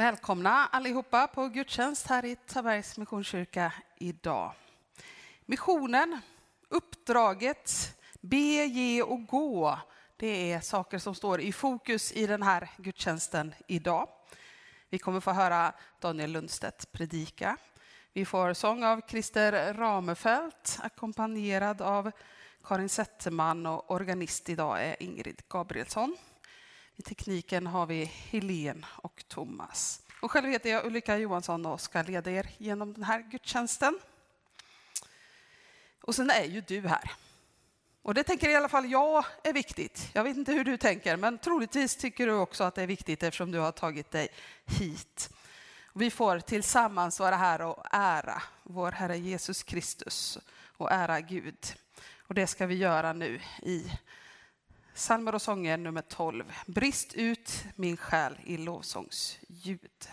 Välkomna 0.00 0.66
allihopa 0.66 1.26
på 1.26 1.48
gudstjänst 1.48 2.06
här 2.06 2.24
i 2.24 2.36
Tabergs 2.36 2.98
Missionskyrka 2.98 3.72
idag. 3.98 4.52
Missionen, 5.46 6.20
uppdraget, 6.68 7.96
be, 8.20 8.36
ge 8.36 9.02
och 9.02 9.26
gå. 9.26 9.78
Det 10.16 10.52
är 10.52 10.60
saker 10.60 10.98
som 10.98 11.14
står 11.14 11.40
i 11.40 11.52
fokus 11.52 12.12
i 12.12 12.26
den 12.26 12.42
här 12.42 12.70
gudstjänsten 12.76 13.54
idag. 13.66 14.08
Vi 14.90 14.98
kommer 14.98 15.20
få 15.20 15.30
höra 15.30 15.72
Daniel 16.00 16.30
Lundstedt 16.30 16.92
predika. 16.92 17.56
Vi 18.12 18.24
får 18.24 18.54
sång 18.54 18.84
av 18.84 19.00
Christer 19.08 19.74
Ramefelt 19.74 20.78
ackompanjerad 20.82 21.82
av 21.82 22.10
Karin 22.64 22.88
Zetterman 22.88 23.66
och 23.66 23.90
organist 23.90 24.48
idag 24.48 24.84
är 24.84 25.02
Ingrid 25.02 25.42
Gabrielsson. 25.48 26.16
I 27.00 27.02
tekniken 27.02 27.66
har 27.66 27.86
vi 27.86 28.04
Helen 28.04 28.86
och 28.96 29.24
Thomas. 29.28 30.02
Och 30.20 30.30
själv 30.30 30.48
heter 30.48 30.70
jag 30.70 30.86
Ulrika 30.86 31.16
Johansson 31.18 31.66
och 31.66 31.80
ska 31.80 32.02
leda 32.02 32.30
er 32.30 32.50
genom 32.58 32.92
den 32.92 33.04
här 33.04 33.22
gudstjänsten. 33.30 33.98
Och 36.02 36.14
sen 36.14 36.30
är 36.30 36.44
ju 36.44 36.60
du 36.60 36.88
här. 36.88 37.12
Och 38.02 38.14
det 38.14 38.22
tänker 38.22 38.48
i 38.48 38.54
alla 38.54 38.68
fall 38.68 38.90
jag 38.90 39.24
är 39.44 39.52
viktigt. 39.52 40.10
Jag 40.12 40.24
vet 40.24 40.36
inte 40.36 40.52
hur 40.52 40.64
du 40.64 40.76
tänker, 40.76 41.16
men 41.16 41.38
troligtvis 41.38 41.96
tycker 41.96 42.26
du 42.26 42.32
också 42.32 42.64
att 42.64 42.74
det 42.74 42.82
är 42.82 42.86
viktigt 42.86 43.22
eftersom 43.22 43.50
du 43.50 43.58
har 43.58 43.72
tagit 43.72 44.10
dig 44.10 44.28
hit. 44.66 45.30
Vi 45.92 46.10
får 46.10 46.40
tillsammans 46.40 47.20
vara 47.20 47.36
här 47.36 47.62
och 47.62 47.84
ära 47.90 48.42
vår 48.62 48.92
Herre 48.92 49.18
Jesus 49.18 49.62
Kristus 49.62 50.38
och 50.76 50.92
ära 50.92 51.20
Gud. 51.20 51.74
Och 52.18 52.34
det 52.34 52.46
ska 52.46 52.66
vi 52.66 52.74
göra 52.74 53.12
nu 53.12 53.40
i 53.62 53.90
Psalmer 55.00 55.34
och 55.34 55.42
sånger 55.42 55.76
nummer 55.76 56.02
12. 56.02 56.52
Brist 56.66 57.14
ut 57.14 57.64
min 57.76 57.96
själ 57.96 58.38
i 58.44 58.56
lovsångsljud. 58.56 60.08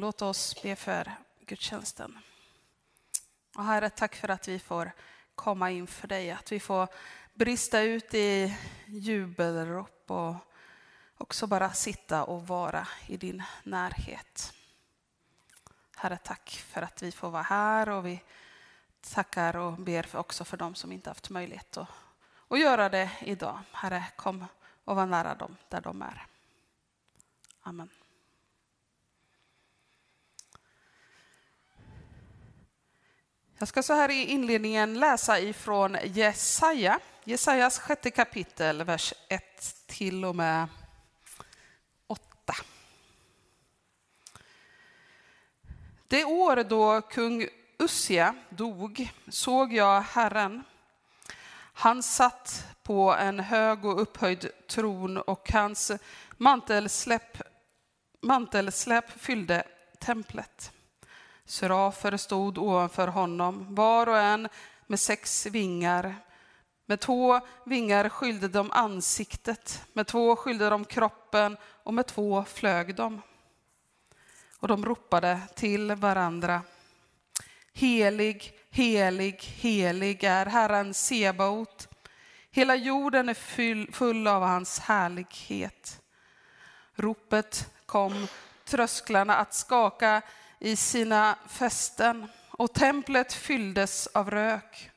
Låt 0.00 0.22
oss 0.22 0.62
be 0.62 0.76
för 0.76 1.12
gudstjänsten. 1.40 2.18
Och 3.56 3.64
herre, 3.64 3.90
tack 3.90 4.14
för 4.14 4.28
att 4.28 4.48
vi 4.48 4.58
får 4.58 4.92
komma 5.34 5.70
inför 5.70 6.08
dig, 6.08 6.30
att 6.30 6.52
vi 6.52 6.60
får 6.60 6.88
brista 7.34 7.80
ut 7.80 8.14
i 8.14 8.56
jubelrop 8.86 10.10
och 10.10 10.34
också 11.16 11.46
bara 11.46 11.72
sitta 11.72 12.24
och 12.24 12.46
vara 12.46 12.88
i 13.06 13.16
din 13.16 13.42
närhet. 13.62 14.52
Herre, 15.96 16.16
tack 16.16 16.50
för 16.50 16.82
att 16.82 17.02
vi 17.02 17.12
får 17.12 17.30
vara 17.30 17.42
här 17.42 17.88
och 17.88 18.06
vi 18.06 18.22
tackar 19.00 19.56
och 19.56 19.72
ber 19.72 20.16
också 20.16 20.44
för 20.44 20.56
dem 20.56 20.74
som 20.74 20.92
inte 20.92 21.10
haft 21.10 21.30
möjlighet 21.30 21.76
att, 21.76 21.88
att 22.48 22.60
göra 22.60 22.88
det 22.88 23.10
idag. 23.20 23.60
Herre, 23.72 24.04
kom 24.16 24.46
och 24.84 24.96
var 24.96 25.06
nära 25.06 25.34
dem 25.34 25.56
där 25.68 25.80
de 25.80 26.02
är. 26.02 26.26
Amen. 27.60 27.90
Jag 33.60 33.68
ska 33.68 33.82
så 33.82 33.94
här 33.94 34.10
i 34.10 34.24
inledningen 34.24 35.00
läsa 35.00 35.40
ifrån 35.40 35.96
Jesaja, 36.04 37.00
Jesajas 37.24 37.78
sjätte 37.78 38.10
kapitel, 38.10 38.84
vers 38.84 39.14
1 39.28 39.42
till 39.86 40.24
och 40.24 40.36
med 40.36 40.68
8. 42.06 42.54
Det 46.08 46.24
år 46.24 46.56
då 46.56 47.00
kung 47.00 47.46
Ussia 47.78 48.34
dog 48.48 49.08
såg 49.28 49.72
jag 49.72 50.00
Herren. 50.00 50.64
Han 51.72 52.02
satt 52.02 52.66
på 52.82 53.14
en 53.14 53.40
hög 53.40 53.84
och 53.84 54.02
upphöjd 54.02 54.50
tron 54.68 55.18
och 55.18 55.52
hans 55.52 55.92
mantelsläpp, 56.36 57.42
mantelsläpp 58.20 59.10
fyllde 59.20 59.64
templet. 59.98 60.72
Serafer 61.48 62.16
stod 62.16 62.58
ovanför 62.58 63.08
honom, 63.08 63.74
var 63.74 64.08
och 64.08 64.18
en 64.18 64.48
med 64.86 65.00
sex 65.00 65.46
vingar. 65.46 66.14
Med 66.86 67.00
två 67.00 67.40
vingar 67.64 68.08
skyllde 68.08 68.48
de 68.48 68.70
ansiktet, 68.70 69.82
med 69.92 70.06
två 70.06 70.36
skyllde 70.36 70.70
de 70.70 70.84
kroppen 70.84 71.56
och 71.82 71.94
med 71.94 72.06
två 72.06 72.44
flög 72.44 72.94
de. 72.94 73.22
Och 74.58 74.68
de 74.68 74.84
ropade 74.84 75.40
till 75.54 75.92
varandra. 75.92 76.62
Helig, 77.74 78.52
helig, 78.70 79.42
helig 79.42 80.24
är 80.24 80.46
Herren 80.46 80.94
Sebaot. 80.94 81.88
Hela 82.50 82.76
jorden 82.76 83.28
är 83.28 83.92
full 83.92 84.26
av 84.26 84.42
hans 84.42 84.78
härlighet. 84.78 86.00
Ropet 86.94 87.70
kom 87.86 88.26
trösklarna 88.64 89.36
att 89.36 89.54
skaka 89.54 90.22
i 90.58 90.76
sina 90.76 91.38
fästen 91.46 92.26
och 92.50 92.72
templet 92.72 93.32
fylldes 93.32 94.06
av 94.06 94.30
rök. 94.30 94.90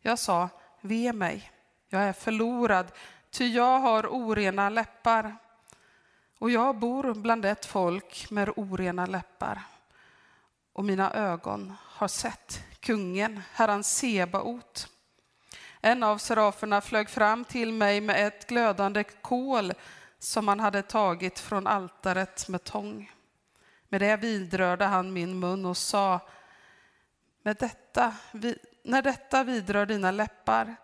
Jag 0.00 0.18
sa, 0.18 0.48
ve 0.80 1.12
mig, 1.12 1.52
jag 1.88 2.02
är 2.02 2.12
förlorad, 2.12 2.92
ty 3.30 3.46
jag 3.46 3.80
har 3.80 4.06
orena 4.06 4.68
läppar 4.68 5.36
och 6.38 6.50
jag 6.50 6.78
bor 6.78 7.14
bland 7.14 7.44
ett 7.44 7.66
folk 7.66 8.30
med 8.30 8.52
orena 8.56 9.06
läppar 9.06 9.62
och 10.72 10.84
mina 10.84 11.12
ögon 11.12 11.72
har 11.82 12.08
sett 12.08 12.64
kungen, 12.80 13.42
Herran 13.52 13.84
Sebaot. 13.84 14.88
En 15.80 16.02
av 16.02 16.18
seraferna 16.18 16.80
flög 16.80 17.10
fram 17.10 17.44
till 17.44 17.72
mig 17.72 18.00
med 18.00 18.26
ett 18.26 18.46
glödande 18.46 19.04
kol 19.04 19.72
som 20.18 20.48
han 20.48 20.60
hade 20.60 20.82
tagit 20.82 21.38
från 21.38 21.66
altaret 21.66 22.48
med 22.48 22.64
tång. 22.64 23.12
Med 23.88 24.00
det 24.00 24.16
vidrörde 24.16 24.84
han 24.84 25.12
min 25.12 25.38
mun 25.38 25.64
och 25.64 25.76
sa, 25.76 26.20
med 27.42 27.56
detta, 27.56 28.14
när 28.82 29.02
detta 29.02 29.44
vidrör 29.44 29.86
dina 29.86 30.10
läppar 30.10 30.76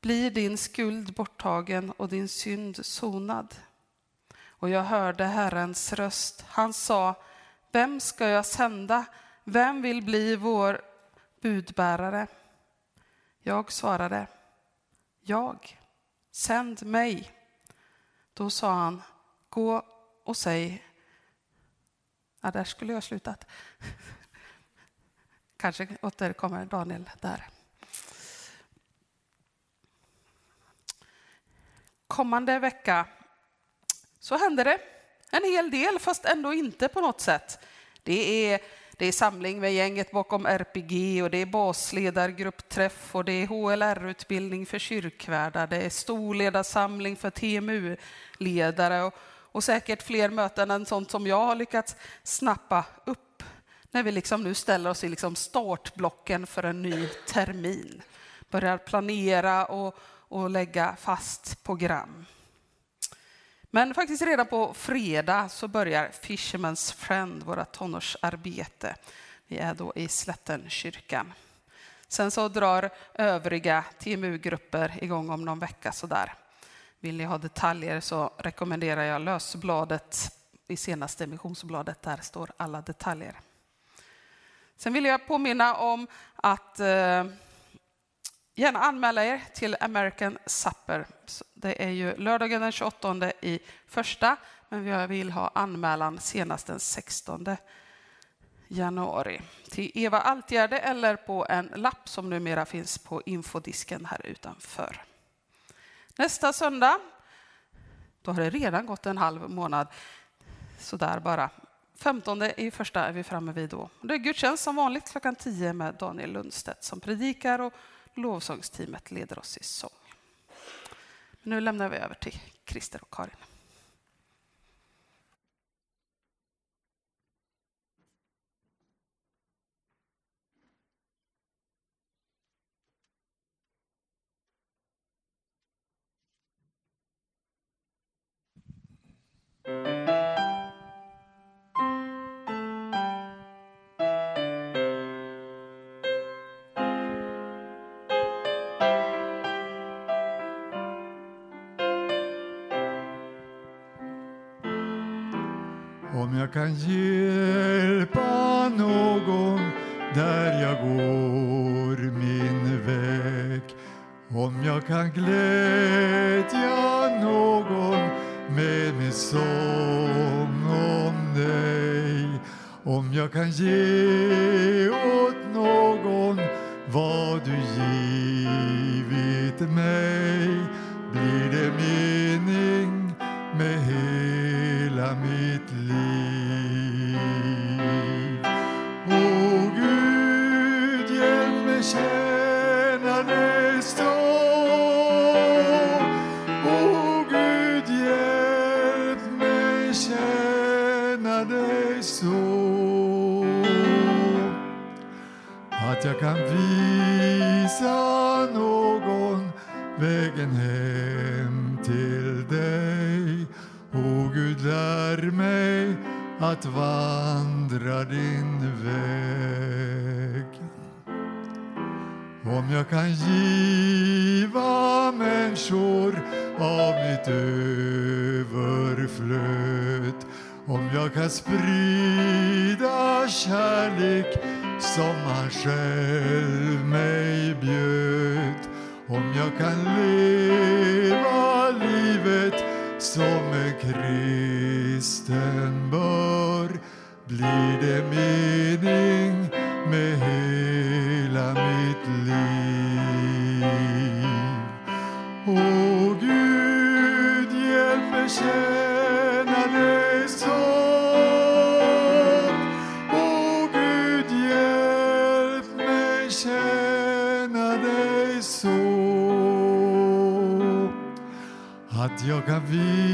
blir 0.00 0.30
din 0.30 0.58
skuld 0.58 1.14
borttagen 1.14 1.90
och 1.90 2.08
din 2.08 2.28
synd 2.28 2.86
sonad. 2.86 3.54
Och 4.46 4.68
jag 4.68 4.82
hörde 4.82 5.24
Herrens 5.24 5.92
röst. 5.92 6.44
Han 6.48 6.72
sa, 6.72 7.14
vem 7.72 8.00
ska 8.00 8.28
jag 8.28 8.46
sända? 8.46 9.04
Vem 9.44 9.82
vill 9.82 10.02
bli 10.02 10.36
vår 10.36 10.82
budbärare? 11.40 12.26
Jag 13.42 13.72
svarade, 13.72 14.26
jag, 15.20 15.80
sänd 16.30 16.86
mig. 16.86 17.30
Då 18.34 18.50
sa 18.50 18.72
han, 18.72 19.02
gå 19.48 19.82
och 20.24 20.36
säg, 20.36 20.82
ja, 22.42 22.50
där 22.50 22.64
skulle 22.64 22.92
jag 22.92 23.02
slutat. 23.02 23.46
Kanske 25.56 25.88
återkommer 26.02 26.66
Daniel 26.66 27.10
där. 27.20 27.48
Kommande 32.06 32.58
vecka 32.58 33.06
så 34.20 34.38
händer 34.38 34.64
det 34.64 34.80
en 35.30 35.44
hel 35.44 35.70
del, 35.70 35.98
fast 35.98 36.24
ändå 36.24 36.54
inte 36.54 36.88
på 36.88 37.00
något 37.00 37.20
sätt. 37.20 37.58
Det 38.02 38.46
är, 38.52 38.60
det 38.96 39.06
är 39.06 39.12
samling 39.12 39.60
med 39.60 39.74
gänget 39.74 40.10
bakom 40.10 40.46
RPG 40.46 41.22
och 41.22 41.30
det 41.30 41.38
är 41.38 41.46
basledargruppträff 41.46 43.14
och 43.14 43.24
det 43.24 43.32
är 43.32 43.46
HLR-utbildning 43.46 44.66
för 44.66 44.78
kyrkvärdar. 44.78 45.66
Det 45.66 45.76
är 45.76 45.90
storledarsamling 45.90 47.16
för 47.16 47.30
TMU-ledare 47.30 49.02
och, 49.52 49.64
säkert 49.64 50.02
fler 50.02 50.30
möten 50.30 50.70
än 50.70 50.86
sånt 50.86 51.10
som 51.10 51.26
jag 51.26 51.46
har 51.46 51.54
lyckats 51.54 51.96
snappa 52.22 52.84
upp 53.04 53.42
när 53.90 54.02
vi 54.02 54.12
liksom 54.12 54.42
nu 54.42 54.54
ställer 54.54 54.90
oss 54.90 55.04
i 55.04 55.08
liksom 55.08 55.36
startblocken 55.36 56.46
för 56.46 56.62
en 56.62 56.82
ny 56.82 57.08
termin. 57.26 58.02
Börjar 58.50 58.78
planera 58.78 59.64
och, 59.66 59.98
och 60.04 60.50
lägga 60.50 60.96
fast 61.00 61.64
program. 61.64 62.26
Men 63.70 63.94
faktiskt 63.94 64.22
redan 64.22 64.46
på 64.46 64.74
fredag 64.74 65.48
så 65.48 65.68
börjar 65.68 66.08
Fisherman's 66.08 66.94
Friend, 66.94 67.42
våra 67.42 67.64
tonårsarbete. 67.64 68.96
Vi 69.46 69.58
är 69.58 69.74
då 69.74 69.92
i 69.96 70.08
Slättenkyrkan. 70.08 71.32
Sen 72.08 72.30
så 72.30 72.48
drar 72.48 72.90
övriga 73.14 73.84
TMU-grupper 73.98 74.98
igång 75.04 75.30
om 75.30 75.44
någon 75.44 75.58
vecka 75.58 75.92
sådär. 75.92 76.34
Vill 77.02 77.16
ni 77.16 77.24
ha 77.24 77.38
detaljer 77.38 78.00
så 78.00 78.32
rekommenderar 78.38 79.02
jag 79.02 79.22
lösbladet 79.22 80.36
i 80.68 80.76
senaste 80.76 81.26
missionsbladet. 81.26 82.02
Där 82.02 82.16
står 82.16 82.50
alla 82.56 82.80
detaljer. 82.80 83.40
Sen 84.76 84.92
vill 84.92 85.04
jag 85.04 85.26
påminna 85.26 85.74
om 85.74 86.06
att 86.36 86.80
eh, 86.80 87.24
gärna 88.54 88.78
anmäla 88.78 89.24
er 89.24 89.42
till 89.54 89.76
American 89.80 90.38
Supper. 90.46 91.06
Det 91.54 91.84
är 91.84 91.90
ju 91.90 92.16
lördagen 92.16 92.60
den 92.60 92.72
28 92.72 93.32
i 93.40 93.60
första, 93.86 94.36
men 94.68 94.86
jag 94.86 95.08
vill 95.08 95.30
ha 95.30 95.50
anmälan 95.54 96.18
senast 96.18 96.66
den 96.66 96.80
16 96.80 97.56
januari. 98.68 99.40
Till 99.70 99.90
Eva 99.94 100.20
Altgärde 100.20 100.78
eller 100.78 101.16
på 101.16 101.46
en 101.48 101.66
lapp 101.76 102.08
som 102.08 102.30
numera 102.30 102.64
finns 102.64 102.98
på 102.98 103.22
infodisken 103.26 104.04
här 104.04 104.26
utanför. 104.26 105.11
Nästa 106.18 106.52
söndag, 106.52 107.00
då 108.22 108.32
har 108.32 108.40
det 108.40 108.50
redan 108.50 108.86
gått 108.86 109.06
en 109.06 109.18
halv 109.18 109.50
månad, 109.50 109.88
sådär 110.78 111.20
bara. 111.20 111.50
15 111.96 112.42
i 112.42 112.70
första 112.70 113.04
är 113.04 113.12
vi 113.12 113.24
framme 113.24 113.52
vid 113.52 113.70
då. 113.70 113.88
Det 114.02 114.14
är 114.14 114.18
gudstjänst 114.18 114.62
som 114.62 114.76
vanligt 114.76 115.10
klockan 115.10 115.34
10 115.34 115.72
med 115.72 115.94
Daniel 115.94 116.32
Lundstedt 116.32 116.84
som 116.84 117.00
predikar 117.00 117.58
och 117.58 117.72
lovsångsteamet 118.14 119.10
leder 119.10 119.38
oss 119.38 119.56
i 119.56 119.64
sång. 119.64 119.90
Nu 121.42 121.60
lämnar 121.60 121.88
vi 121.88 121.96
över 121.96 122.14
till 122.14 122.40
Christer 122.66 123.02
och 123.02 123.10
Karin. 123.10 123.36
Om 156.32 156.38
jag 156.38 156.52
kan 156.52 156.74
hjälpa 156.74 158.68
någon 158.68 159.60
där 160.14 160.62
jag 160.62 160.76
går 160.88 161.96
min 162.10 162.86
väg. 162.86 163.62
Om 164.28 164.64
jag 164.64 164.86
kan 164.86 165.10
glädja 165.10 166.70
någon 167.22 168.08
med 168.56 168.94
min 168.98 169.12
sång 169.12 170.64
om 170.66 171.34
dig. 171.34 172.40
Om 172.84 173.12
jag 173.12 173.32
kan 173.32 173.50
ge 173.50 174.88
åt 174.88 175.54
någon 175.54 176.40
vad 176.92 177.40
du 177.44 177.56
givit 177.82 179.60
mig 179.60 180.48
blir 181.12 181.50
det 181.52 181.70
mer 181.70 182.11
att 216.52 216.64
vandra 216.64 218.04
din 218.04 218.60
väg. 218.84 220.46
Om 222.44 222.70
jag 222.70 222.88
kan 222.88 223.12
giva 223.12 225.12
människor 225.12 226.22
av 226.58 226.94
mitt 226.94 227.28
överflöd 228.48 230.14
om 230.66 230.90
jag 230.94 231.14
kan 231.14 231.30
sprida 231.30 233.28
kärlek 233.28 234.38
som 234.80 235.14
han 235.24 235.50
själv 235.50 236.86
mig 236.86 237.54
bjöd 237.60 238.68
om 239.08 239.34
jag 239.36 239.58
kan 239.58 239.84
leva 239.84 241.70
livet 241.70 242.64
som 242.98 243.52
en 243.52 243.72
kristen 243.80 245.81
blir 247.36 247.80
det 247.80 248.02
mening 248.10 249.48
med 249.90 250.18
hela 250.18 251.54
mitt 251.54 252.04
liv. 252.26 253.64
Åh 255.46 256.16
Gud, 256.20 257.50
hjälp 257.52 258.10
mig 258.12 258.28
tjäna 258.28 259.60
dig 259.78 260.28
så. 260.28 260.60
Åh 263.12 263.68
Gud, 263.72 264.30
hjälp 264.48 265.76
mig 265.76 266.30
tjäna 266.30 267.68
dig 267.76 268.42
så. 268.42 268.68
Att 271.90 272.26
jag 272.28 272.46
kan 272.46 272.66
visa 272.66 273.11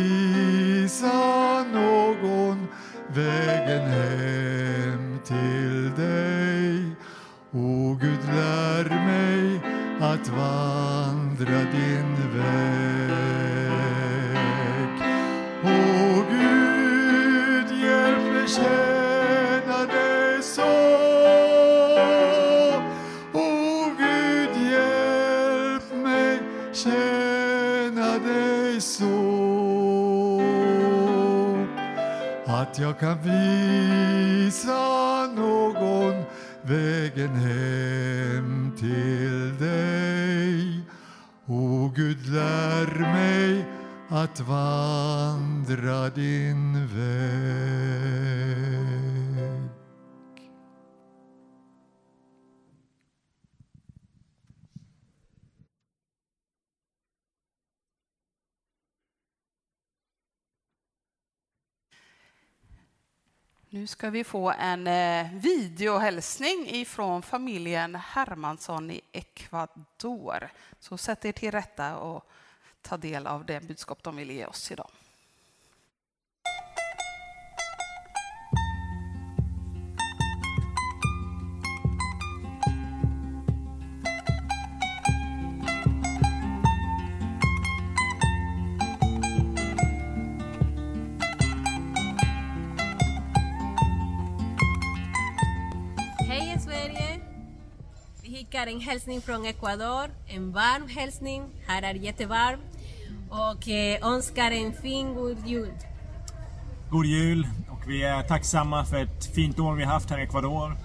ska 63.98 64.10
vi 64.10 64.24
få 64.24 64.50
en 64.58 64.86
eh, 64.86 65.26
videohälsning 65.34 66.66
ifrån 66.68 67.22
familjen 67.22 67.94
Hermansson 67.94 68.90
i 68.90 69.00
Ecuador. 69.12 70.50
Så 70.78 70.98
sätt 70.98 71.24
er 71.24 71.32
till 71.32 71.50
rätta 71.50 71.96
och 71.96 72.28
ta 72.82 72.96
del 72.96 73.26
av 73.26 73.44
det 73.44 73.60
budskap 73.60 74.02
de 74.02 74.16
vill 74.16 74.30
ge 74.30 74.46
oss 74.46 74.72
idag. 74.72 74.90
En 98.78 98.82
hälsning 98.82 99.20
från 99.20 99.44
Ecuador, 99.44 100.10
en 100.26 100.52
varm 100.52 100.88
hälsning. 100.88 101.42
Här 101.66 101.82
är 101.82 101.94
jättevarmt. 101.94 102.62
Och 103.28 103.68
eh, 103.68 104.06
önskar 104.06 104.50
en 104.50 104.72
fin 104.72 105.14
god 105.14 105.46
jul. 105.46 105.72
God 106.90 107.06
jul 107.06 107.46
och 107.70 107.90
vi 107.90 108.02
är 108.02 108.22
tacksamma 108.22 108.84
för 108.84 108.96
ett 108.96 109.34
fint 109.34 109.58
år 109.58 109.74
vi 109.74 109.84
har 109.84 109.92
haft 109.92 110.10
här 110.10 110.18
i 110.18 110.22
Ecuador. 110.22 110.76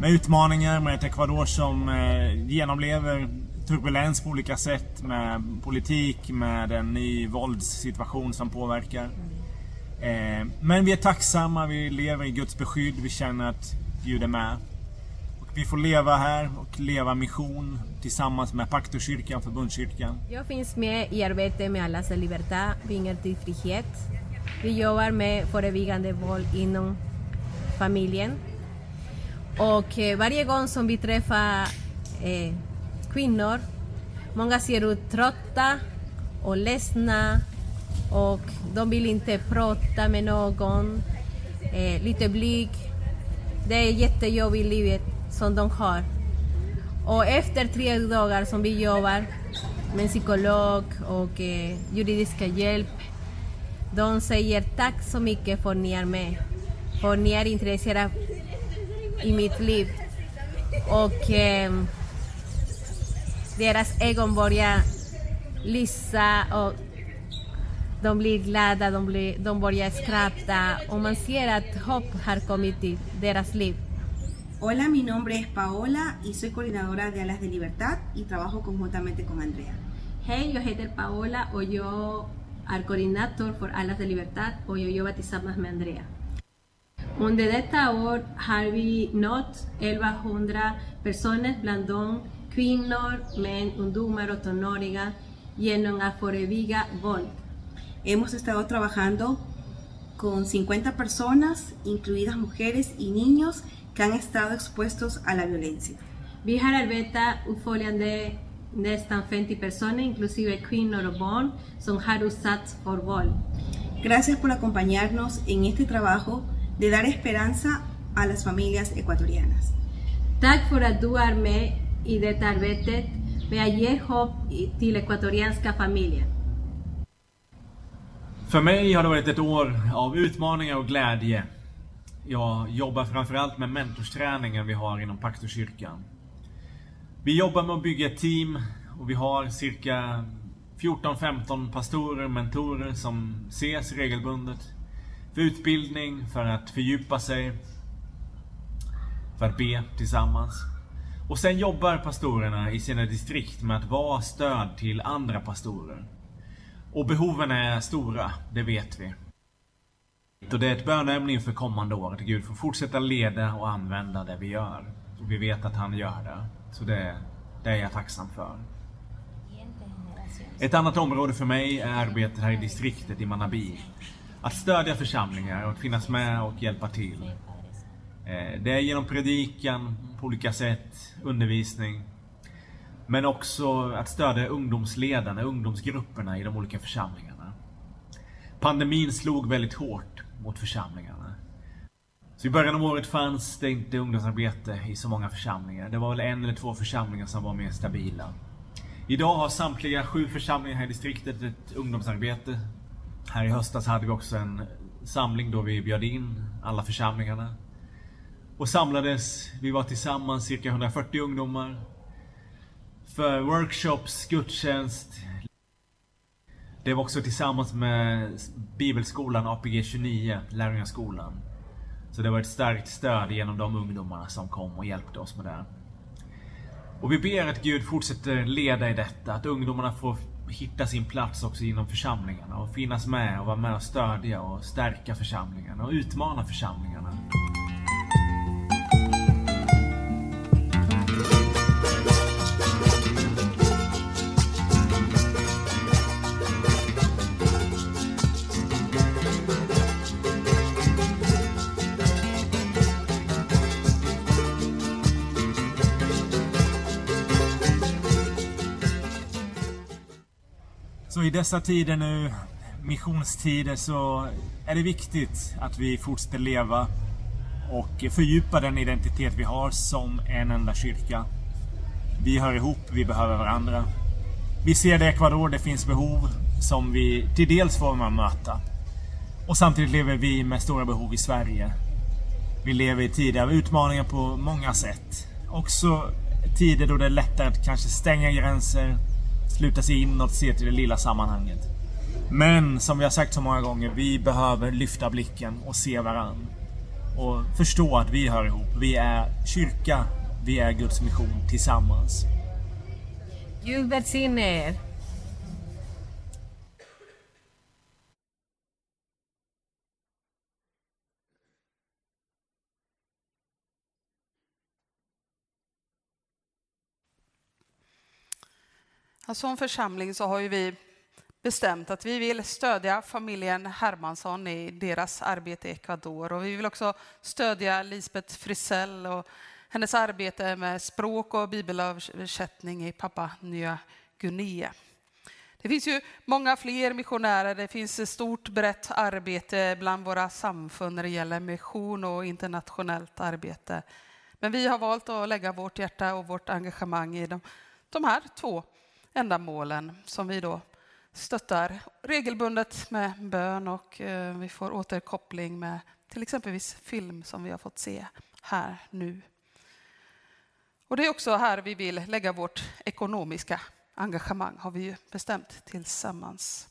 Med 0.00 0.10
utmaningar, 0.10 0.80
med 0.80 0.94
ett 0.94 1.04
Ecuador 1.04 1.44
som 1.44 1.88
eh, 1.88 2.50
genomlever 2.50 3.28
turbulens 3.68 4.20
på 4.20 4.28
olika 4.28 4.56
sätt 4.56 5.02
med 5.02 5.42
politik, 5.64 6.30
med 6.30 6.72
en 6.72 6.94
ny 6.94 7.28
våldssituation 7.28 8.32
som 8.32 8.50
påverkar. 8.50 9.08
Eh, 10.00 10.46
men 10.60 10.84
vi 10.84 10.92
är 10.92 10.96
tacksamma, 10.96 11.66
vi 11.66 11.90
lever 11.90 12.24
i 12.24 12.30
Guds 12.30 12.58
beskydd, 12.58 12.94
vi 13.02 13.08
känner 13.08 13.48
att 13.48 13.72
Gud 14.04 14.22
är 14.22 14.26
med. 14.26 14.56
Vi 15.54 15.64
får 15.64 15.76
leva 15.76 16.16
här 16.16 16.50
och 16.58 16.80
leva 16.80 17.14
mission 17.14 17.80
tillsammans 18.00 18.52
med 18.52 18.70
Paktorkyrkan, 18.70 19.42
Förbundskyrkan. 19.42 20.18
Jag 20.30 20.46
finns 20.46 20.76
med 20.76 21.12
i 21.12 21.22
arbetet 21.22 21.70
med 21.70 21.84
Allas 21.84 22.08
de 22.08 22.16
Libertad, 22.16 22.74
Vingar 22.82 23.14
till 23.14 23.36
frihet. 23.36 23.86
Vi 24.62 24.80
jobbar 24.80 25.10
med 25.10 25.46
förebyggande 25.46 26.12
våld 26.12 26.46
inom 26.54 26.96
familjen. 27.78 28.32
Och 29.58 29.98
eh, 29.98 30.18
varje 30.18 30.44
gång 30.44 30.68
som 30.68 30.86
vi 30.86 30.96
träffar 30.96 31.62
eh, 32.22 32.54
kvinnor, 33.12 33.60
många 34.34 34.60
ser 34.60 34.92
ut 34.92 35.10
trötta 35.10 35.78
och 36.42 36.56
ledsna 36.56 37.40
och 38.12 38.40
de 38.74 38.90
vill 38.90 39.06
inte 39.06 39.38
prata 39.38 40.08
med 40.08 40.24
någon, 40.24 41.02
eh, 41.72 42.02
lite 42.02 42.28
blyg. 42.28 42.68
Det 43.68 43.74
är 43.74 43.92
jättejobbigt 43.92 44.66
i 44.66 44.68
livet 44.68 45.11
som 45.42 45.54
de 45.54 45.70
har. 45.70 46.02
Och 47.06 47.26
efter 47.26 47.66
tre 47.66 47.98
dagar 47.98 48.44
som 48.44 48.62
vi 48.62 48.82
jobbar 48.82 49.26
med 49.96 50.08
psykolog 50.08 50.84
och 51.08 51.40
eh, 51.40 51.76
juridiska 51.94 52.46
hjälp, 52.46 52.94
de 53.94 54.20
säger 54.20 54.62
tack 54.76 55.02
så 55.02 55.20
mycket 55.20 55.62
för 55.62 55.70
att 55.70 55.76
ni 55.76 55.92
är 55.92 56.04
med. 56.04 56.36
För 57.00 57.16
ni 57.16 57.32
är 57.32 57.44
intresserade 57.44 58.10
i 59.24 59.32
mitt 59.32 59.60
liv. 59.60 59.88
Och 60.88 61.30
eh, 61.30 61.72
deras 63.58 64.02
ögon 64.02 64.34
börjar 64.34 64.76
lysa 65.64 66.44
och 66.52 66.72
de 68.02 68.18
blir 68.18 68.38
glada, 68.38 68.90
de, 68.90 69.06
blir, 69.06 69.38
de 69.38 69.60
börjar 69.60 69.90
skratta 69.90 70.60
och 70.88 71.00
man 71.00 71.16
ser 71.16 71.48
att 71.48 71.82
hopp 71.86 72.10
har 72.24 72.40
kommit 72.40 72.80
till 72.80 72.98
deras 73.20 73.54
liv. 73.54 73.76
Hola, 74.64 74.88
mi 74.88 75.02
nombre 75.02 75.40
es 75.40 75.48
Paola 75.48 76.20
y 76.22 76.34
soy 76.34 76.50
coordinadora 76.50 77.10
de 77.10 77.20
Alas 77.20 77.40
de 77.40 77.48
Libertad 77.48 77.98
y 78.14 78.22
trabajo 78.22 78.62
conjuntamente 78.62 79.24
con 79.24 79.42
Andrea. 79.42 79.74
Hej, 80.24 80.52
jag 80.52 80.62
heter 80.62 80.94
Paola 80.94 81.48
och 81.52 81.64
jag 81.64 82.26
är 82.68 82.82
koordinator 82.82 83.52
för 83.58 83.68
Allas 83.70 83.98
de 83.98 84.06
Libertad 84.06 84.52
och 84.68 84.78
jag 84.78 84.90
jobbar 84.90 85.12
tillsammans 85.12 85.56
med 85.56 85.72
Andrea. 85.72 86.02
Under 87.18 87.44
detta 87.44 87.90
år 87.90 88.24
har 88.36 88.70
vi 88.70 89.10
nått 89.12 89.66
1100 89.80 90.72
personer, 91.02 91.58
bland 91.62 91.86
dem 91.86 92.20
kvinnor, 92.54 93.24
män, 93.38 93.72
ungdomar 93.78 94.30
och 94.30 94.42
tonåringar, 94.42 95.12
genom 95.56 96.00
att 96.00 96.20
förebygga 96.20 96.86
våld. 97.02 97.28
Hemos 98.04 98.34
estado 98.34 98.66
trabajando 98.66 99.36
con 100.16 100.46
50 100.46 100.92
personas, 100.92 101.74
incluidas 101.84 102.36
mujeres 102.36 102.94
y 102.98 103.10
niños, 103.10 103.64
que 103.94 104.02
han 104.02 104.12
estado 104.12 104.54
expuestos 104.54 105.20
a 105.26 105.34
la 105.34 105.46
violencia. 105.46 105.96
Vi 106.44 106.58
har 106.58 106.74
arbetat 106.82 107.36
uppföljande 107.48 108.30
nästan 108.76 109.22
50 109.30 109.54
personer, 109.60 110.02
inklusive 110.02 110.56
kvinnor 110.56 111.06
och 111.06 111.18
barn, 111.18 111.50
som 111.78 111.98
har 111.98 112.24
utsatts 112.24 112.76
för 112.84 112.96
våld. 112.96 113.32
Gracias 114.02 114.38
por 114.40 114.50
acompañarnos 114.50 115.40
en 115.48 115.64
este 115.64 115.84
trabajo 115.84 116.42
de 116.78 116.90
dar 116.90 117.04
esperanza 117.04 117.68
a 118.16 118.26
las 118.26 118.44
familias 118.44 118.92
ecuatorianas. 118.96 119.72
Tack 120.40 120.68
för 120.68 120.80
att 120.80 121.00
du 121.00 121.16
är 121.16 121.34
med 121.34 121.72
i 122.06 122.18
detta 122.18 122.46
arbetet 122.46 123.04
med 123.50 123.62
att 123.62 123.78
ge 123.78 124.00
hopp 124.08 124.52
i- 124.52 124.70
till 124.78 124.96
ekvatorianska 124.96 125.72
familjer. 125.72 126.24
För 128.48 128.60
mig 128.60 128.92
har 128.92 129.02
det 129.02 129.08
varit 129.08 129.28
ett 129.28 129.38
år 129.38 129.80
av 129.94 130.16
utmaningar 130.16 130.76
och 130.76 130.86
glädje. 130.86 131.42
Jag 132.26 132.70
jobbar 132.70 133.04
framförallt 133.04 133.58
med 133.58 133.70
mentorsträningen 133.70 134.66
vi 134.66 134.72
har 134.72 135.00
inom 135.00 135.18
Paktorkyrkan. 135.18 136.04
Vi 137.22 137.38
jobbar 137.38 137.62
med 137.62 137.76
att 137.76 137.82
bygga 137.82 138.06
ett 138.06 138.18
team 138.18 138.58
och 139.00 139.10
vi 139.10 139.14
har 139.14 139.48
cirka 139.48 140.24
14-15 140.78 141.72
pastorer 141.72 142.24
och 142.24 142.30
mentorer 142.30 142.92
som 142.92 143.46
ses 143.48 143.92
regelbundet. 143.92 144.72
För 145.34 145.40
utbildning, 145.40 146.26
för 146.26 146.44
att 146.44 146.70
fördjupa 146.70 147.18
sig, 147.18 147.52
för 149.38 149.46
att 149.46 149.56
be 149.56 149.84
tillsammans. 149.96 150.54
Och 151.28 151.38
sen 151.38 151.58
jobbar 151.58 151.98
pastorerna 151.98 152.70
i 152.70 152.80
sina 152.80 153.04
distrikt 153.04 153.62
med 153.62 153.76
att 153.76 153.90
vara 153.90 154.20
stöd 154.20 154.76
till 154.76 155.00
andra 155.00 155.40
pastorer. 155.40 156.04
Och 156.92 157.06
behoven 157.06 157.50
är 157.50 157.80
stora, 157.80 158.32
det 158.52 158.62
vet 158.62 159.00
vi. 159.00 159.14
Och 160.50 160.58
det 160.58 160.68
är 160.68 160.76
ett 160.76 160.84
böneämne 160.84 161.32
inför 161.32 161.52
kommande 161.52 161.94
år 161.94 162.14
att 162.14 162.20
Gud 162.20 162.44
får 162.44 162.54
fortsätta 162.54 162.98
leda 162.98 163.54
och 163.54 163.70
använda 163.70 164.24
det 164.24 164.36
vi 164.40 164.46
gör. 164.46 164.84
Och 165.20 165.30
vi 165.30 165.38
vet 165.38 165.64
att 165.64 165.76
han 165.76 165.98
gör 165.98 166.22
det. 166.24 166.46
Så 166.72 166.84
det, 166.84 167.16
det 167.62 167.70
är 167.70 167.76
jag 167.76 167.92
tacksam 167.92 168.28
för. 168.28 168.58
Ett 170.60 170.74
annat 170.74 170.96
område 170.96 171.34
för 171.34 171.44
mig 171.44 171.80
är 171.80 171.88
arbetet 171.88 172.38
här 172.38 172.50
i 172.50 172.56
distriktet 172.56 173.20
i 173.20 173.26
Manabi. 173.26 173.80
Att 174.42 174.54
stödja 174.54 174.94
församlingar 174.94 175.64
och 175.64 175.72
att 175.72 175.78
finnas 175.78 176.08
med 176.08 176.42
och 176.42 176.62
hjälpa 176.62 176.88
till. 176.88 177.22
Eh, 178.26 178.60
det 178.62 178.72
är 178.72 178.78
genom 178.78 179.04
predikan 179.04 179.96
på 180.20 180.26
olika 180.26 180.52
sätt, 180.52 181.14
undervisning. 181.22 182.02
Men 183.06 183.24
också 183.24 183.92
att 183.92 184.08
stödja 184.08 184.46
ungdomsledarna, 184.46 185.42
ungdomsgrupperna 185.42 186.38
i 186.38 186.42
de 186.42 186.56
olika 186.56 186.78
församlingarna. 186.78 187.52
Pandemin 188.60 189.12
slog 189.12 189.48
väldigt 189.48 189.74
hårt 189.74 190.11
mot 190.42 190.58
församlingarna. 190.58 191.34
Så 192.36 192.46
i 192.46 192.50
början 192.50 192.74
av 192.74 192.82
året 192.82 193.06
fanns 193.06 193.58
det 193.58 193.70
inte 193.70 193.98
ungdomsarbete 193.98 194.80
i 194.88 194.96
så 194.96 195.08
många 195.08 195.28
församlingar. 195.28 195.88
Det 195.88 195.98
var 195.98 196.10
väl 196.10 196.20
en 196.20 196.44
eller 196.44 196.54
två 196.54 196.74
församlingar 196.74 197.26
som 197.26 197.42
var 197.42 197.54
mer 197.54 197.70
stabila. 197.70 198.34
Idag 199.08 199.34
har 199.34 199.48
samtliga 199.48 200.06
sju 200.06 200.28
församlingar 200.28 200.76
här 200.76 200.84
i 200.84 200.88
distriktet 200.88 201.42
ett 201.42 201.72
ungdomsarbete. 201.76 202.60
Här 203.30 203.44
i 203.44 203.48
höstas 203.48 203.86
hade 203.86 204.06
vi 204.06 204.12
också 204.12 204.36
en 204.36 204.62
samling 205.04 205.50
då 205.50 205.62
vi 205.62 205.82
bjöd 205.82 206.04
in 206.04 206.44
alla 206.62 206.82
församlingarna. 206.84 207.54
Och 208.58 208.68
samlades, 208.68 209.50
vi 209.60 209.70
var 209.70 209.82
tillsammans 209.82 210.44
cirka 210.44 210.68
140 210.68 211.20
ungdomar. 211.20 211.80
För 213.06 213.40
workshops, 213.40 214.26
gudstjänst. 214.26 215.14
Det 216.84 216.94
var 216.94 217.02
också 217.02 217.22
tillsammans 217.22 217.72
med 217.72 218.30
Bibelskolan 218.76 219.46
APG 219.46 219.84
29, 219.84 220.40
Lärjungaskolan. 220.48 221.32
Så 222.10 222.22
det 222.22 222.30
var 222.30 222.40
ett 222.40 222.46
starkt 222.46 222.88
stöd 222.88 223.32
genom 223.32 223.58
de 223.58 223.76
ungdomarna 223.76 224.28
som 224.28 224.48
kom 224.48 224.78
och 224.78 224.84
hjälpte 224.84 225.18
oss 225.18 225.36
med 225.36 225.46
det. 225.46 225.64
Och 227.00 227.12
vi 227.12 227.18
ber 227.18 227.48
att 227.48 227.62
Gud 227.62 227.84
fortsätter 227.84 228.44
leda 228.44 228.90
i 228.90 228.94
detta, 228.94 229.34
att 229.34 229.46
ungdomarna 229.46 229.92
får 229.92 230.16
hitta 230.48 230.86
sin 230.86 231.04
plats 231.04 231.44
också 231.44 231.64
inom 231.64 231.86
församlingarna 231.86 232.56
och 232.56 232.74
finnas 232.74 233.06
med 233.06 233.40
och 233.40 233.46
vara 233.46 233.56
med 233.56 233.74
och 233.74 233.82
stödja 233.82 234.42
och 234.42 234.64
stärka 234.64 235.14
församlingarna 235.14 235.84
och 235.84 235.90
utmana 235.90 236.44
församlingarna. 236.44 237.18
Så 261.12 261.22
i 261.22 261.30
dessa 261.30 261.60
tider 261.60 261.96
nu, 261.96 262.32
missionstider, 262.82 263.76
så 263.76 264.28
är 264.66 264.74
det 264.74 264.82
viktigt 264.82 265.54
att 265.60 265.78
vi 265.78 265.98
fortsätter 265.98 266.38
leva 266.38 266.86
och 267.72 268.04
fördjupa 268.10 268.60
den 268.60 268.78
identitet 268.78 269.34
vi 269.36 269.42
har 269.42 269.70
som 269.70 270.20
en 270.28 270.50
enda 270.50 270.74
kyrka. 270.74 271.24
Vi 272.24 272.38
hör 272.38 272.54
ihop, 272.54 272.78
vi 272.92 273.04
behöver 273.04 273.36
varandra. 273.36 273.84
Vi 274.66 274.74
ser 274.74 274.98
det 274.98 275.04
i 275.04 275.08
Ecuador, 275.08 275.48
det 275.48 275.58
finns 275.58 275.86
behov 275.86 276.28
som 276.60 276.92
vi 276.92 277.28
till 277.36 277.48
dels 277.48 277.78
får 277.78 277.94
med 277.94 278.12
möta. 278.12 278.60
Och 279.48 279.56
samtidigt 279.56 279.90
lever 279.90 280.16
vi 280.16 280.44
med 280.44 280.62
stora 280.62 280.84
behov 280.84 281.14
i 281.14 281.18
Sverige. 281.18 281.72
Vi 282.64 282.72
lever 282.72 283.02
i 283.02 283.08
tider 283.08 283.42
av 283.42 283.52
utmaningar 283.52 284.04
på 284.04 284.36
många 284.36 284.74
sätt. 284.74 285.26
Också 285.48 286.10
tider 286.58 286.86
då 286.86 286.96
det 286.96 287.06
är 287.06 287.10
lättare 287.10 287.48
att 287.48 287.64
kanske 287.64 287.88
stänga 287.88 288.30
gränser, 288.30 288.98
sluta 289.52 289.82
sig 289.82 290.02
inåt, 290.02 290.34
se 290.34 290.54
till 290.54 290.66
det 290.66 290.72
lilla 290.72 290.96
sammanhanget. 290.96 291.58
Men 292.30 292.80
som 292.80 292.98
vi 292.98 293.04
har 293.04 293.10
sagt 293.10 293.34
så 293.34 293.40
många 293.40 293.60
gånger, 293.60 293.92
vi 293.96 294.18
behöver 294.18 294.70
lyfta 294.70 295.10
blicken 295.10 295.54
och 295.66 295.76
se 295.76 296.00
varann. 296.00 296.46
Och 297.18 297.56
förstå 297.56 297.96
att 297.96 298.10
vi 298.10 298.28
hör 298.28 298.46
ihop. 298.46 298.68
Vi 298.80 298.96
är 298.96 299.46
kyrka, 299.46 300.04
vi 300.44 300.58
är 300.58 300.72
Guds 300.72 301.02
mission 301.02 301.48
tillsammans. 301.50 302.24
Gud 303.64 303.90
välsigne 303.90 304.66
er. 304.66 304.91
Alltså, 319.26 319.40
som 319.40 319.56
församling 319.56 320.14
så 320.14 320.26
har 320.26 320.38
ju 320.38 320.48
vi 320.48 320.74
bestämt 321.42 321.90
att 321.90 322.06
vi 322.06 322.18
vill 322.18 322.44
stödja 322.44 323.02
familjen 323.02 323.66
Hermansson 323.66 324.46
i 324.46 324.70
deras 324.70 325.22
arbete 325.22 325.68
i 325.68 325.72
Ecuador 325.72 326.32
och 326.32 326.44
vi 326.44 326.56
vill 326.56 326.66
också 326.66 326.94
stödja 327.20 327.82
Lisbeth 327.82 328.34
Frisell 328.34 329.06
och 329.06 329.28
hennes 329.68 329.94
arbete 329.94 330.56
med 330.56 330.82
språk 330.82 331.34
och 331.34 331.48
bibelöversättning 331.48 332.88
i 332.88 332.92
Papua 332.92 333.30
Nya 333.40 333.78
Guinea. 334.18 334.72
Det 335.62 335.68
finns 335.68 335.88
ju 335.88 336.00
många 336.24 336.56
fler 336.56 336.92
missionärer, 336.92 337.54
det 337.54 337.68
finns 337.68 337.98
ett 337.98 338.08
stort 338.08 338.48
brett 338.48 338.90
arbete 338.90 339.76
bland 339.78 340.04
våra 340.04 340.30
samfund 340.30 340.96
när 340.96 341.02
det 341.02 341.08
gäller 341.08 341.40
mission 341.40 342.04
och 342.04 342.24
internationellt 342.24 343.20
arbete. 343.20 343.82
Men 344.34 344.52
vi 344.52 344.66
har 344.66 344.78
valt 344.78 345.08
att 345.08 345.28
lägga 345.28 345.52
vårt 345.52 345.78
hjärta 345.78 346.14
och 346.14 346.26
vårt 346.26 346.48
engagemang 346.48 347.16
i 347.16 347.26
de, 347.26 347.40
de 347.90 348.04
här 348.04 348.22
två 348.36 348.64
ändamålen 349.14 349.96
som 350.04 350.28
vi 350.28 350.40
då 350.40 350.60
stöttar 351.12 351.80
regelbundet 352.02 352.90
med 352.90 353.12
bön 353.18 353.68
och 353.68 354.00
eh, 354.00 354.38
vi 354.38 354.48
får 354.48 354.72
återkoppling 354.72 355.58
med 355.58 355.80
till 356.08 356.22
exempelvis 356.22 356.74
film 356.74 357.22
som 357.22 357.44
vi 357.44 357.50
har 357.50 357.58
fått 357.58 357.78
se 357.78 358.06
här 358.42 358.76
nu. 358.90 359.22
Och 360.88 360.96
det 360.96 361.06
är 361.06 361.10
också 361.10 361.36
här 361.36 361.58
vi 361.58 361.74
vill 361.74 362.02
lägga 362.06 362.32
vårt 362.32 362.64
ekonomiska 362.84 363.60
engagemang, 363.94 364.56
har 364.58 364.70
vi 364.70 364.82
ju 364.82 364.96
bestämt 365.10 365.64
tillsammans. 365.64 366.68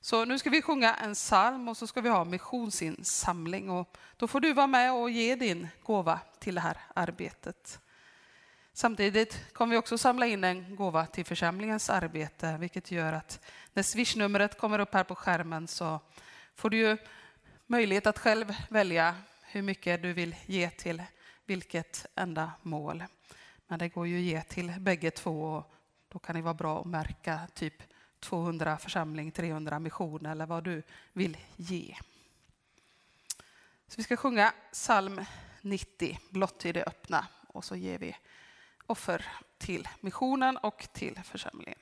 Så 0.00 0.24
nu 0.24 0.38
ska 0.38 0.50
vi 0.50 0.62
sjunga 0.62 0.94
en 0.94 1.14
psalm 1.14 1.68
och 1.68 1.76
så 1.76 1.86
ska 1.86 2.00
vi 2.00 2.08
ha 2.08 2.24
missionsinsamling 2.24 3.70
och 3.70 3.96
då 4.16 4.28
får 4.28 4.40
du 4.40 4.52
vara 4.52 4.66
med 4.66 4.92
och 4.92 5.10
ge 5.10 5.34
din 5.34 5.68
gåva 5.82 6.20
till 6.38 6.54
det 6.54 6.60
här 6.60 6.78
arbetet. 6.94 7.80
Samtidigt 8.74 9.52
kommer 9.52 9.70
vi 9.70 9.78
också 9.78 9.98
samla 9.98 10.26
in 10.26 10.44
en 10.44 10.76
gåva 10.76 11.06
till 11.06 11.24
församlingens 11.24 11.90
arbete, 11.90 12.56
vilket 12.60 12.90
gör 12.90 13.12
att 13.12 13.40
när 13.72 13.82
swishnumret 13.82 14.58
kommer 14.58 14.78
upp 14.78 14.94
här 14.94 15.04
på 15.04 15.14
skärmen 15.14 15.68
så 15.68 16.00
får 16.54 16.70
du 16.70 16.76
ju 16.76 16.96
möjlighet 17.66 18.06
att 18.06 18.18
själv 18.18 18.54
välja 18.68 19.14
hur 19.42 19.62
mycket 19.62 20.02
du 20.02 20.12
vill 20.12 20.36
ge 20.46 20.70
till 20.70 21.02
vilket 21.46 22.06
enda 22.14 22.52
mål. 22.62 23.04
Men 23.66 23.78
det 23.78 23.88
går 23.88 24.06
ju 24.06 24.16
att 24.16 24.22
ge 24.22 24.42
till 24.42 24.72
bägge 24.80 25.10
två 25.10 25.42
och 25.42 25.74
då 26.08 26.18
kan 26.18 26.36
det 26.36 26.42
vara 26.42 26.54
bra 26.54 26.80
att 26.80 26.86
märka 26.86 27.40
typ 27.54 27.82
200 28.20 28.78
församling, 28.78 29.32
300 29.32 29.78
mission 29.78 30.26
eller 30.26 30.46
vad 30.46 30.64
du 30.64 30.82
vill 31.12 31.36
ge. 31.56 31.96
Så 33.88 33.96
vi 33.96 34.02
ska 34.02 34.16
sjunga 34.16 34.52
psalm 34.72 35.24
90, 35.60 36.18
blott 36.30 36.64
i 36.64 36.72
det 36.72 36.84
öppna, 36.84 37.26
och 37.46 37.64
så 37.64 37.76
ger 37.76 37.98
vi 37.98 38.16
offer 38.86 39.26
till 39.58 39.88
missionen 40.00 40.56
och 40.56 40.88
till 40.92 41.20
församlingen. 41.24 41.78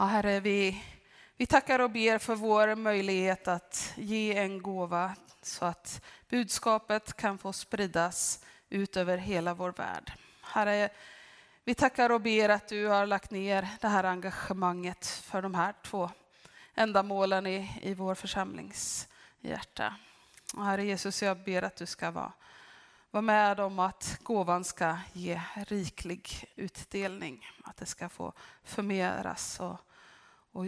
Ja, 0.00 0.06
Herre, 0.06 0.40
vi, 0.40 0.82
vi 1.36 1.46
tackar 1.46 1.78
och 1.78 1.90
ber 1.90 2.18
för 2.18 2.34
vår 2.34 2.74
möjlighet 2.74 3.48
att 3.48 3.92
ge 3.96 4.36
en 4.36 4.62
gåva 4.62 5.16
så 5.42 5.64
att 5.64 6.02
budskapet 6.28 7.16
kan 7.16 7.38
få 7.38 7.52
spridas 7.52 8.44
ut 8.68 8.96
över 8.96 9.18
hela 9.18 9.54
vår 9.54 9.72
värld. 9.72 10.12
Herre, 10.42 10.88
vi 11.64 11.74
tackar 11.74 12.10
och 12.10 12.20
ber 12.20 12.48
att 12.48 12.68
du 12.68 12.86
har 12.86 13.06
lagt 13.06 13.30
ner 13.30 13.68
det 13.80 13.88
här 13.88 14.04
engagemanget 14.04 15.06
för 15.06 15.42
de 15.42 15.54
här 15.54 15.74
två 15.82 16.10
ändamålen 16.74 17.46
i, 17.46 17.80
i 17.82 17.94
vår 17.94 18.14
församlings 18.14 19.08
hjärta. 19.40 19.94
Och 20.54 20.64
Herre 20.64 20.84
Jesus, 20.84 21.22
jag 21.22 21.38
ber 21.44 21.62
att 21.62 21.76
du 21.76 21.86
ska 21.86 22.10
vara, 22.10 22.32
vara 23.10 23.22
med 23.22 23.60
om 23.60 23.78
att 23.78 24.18
gåvan 24.22 24.64
ska 24.64 24.96
ge 25.12 25.40
riklig 25.54 26.44
utdelning. 26.56 27.46
Att 27.64 27.76
det 27.76 27.86
ska 27.86 28.08
få 28.08 28.32
förmeras 28.64 29.60
och, 29.60 29.76
och 30.52 30.66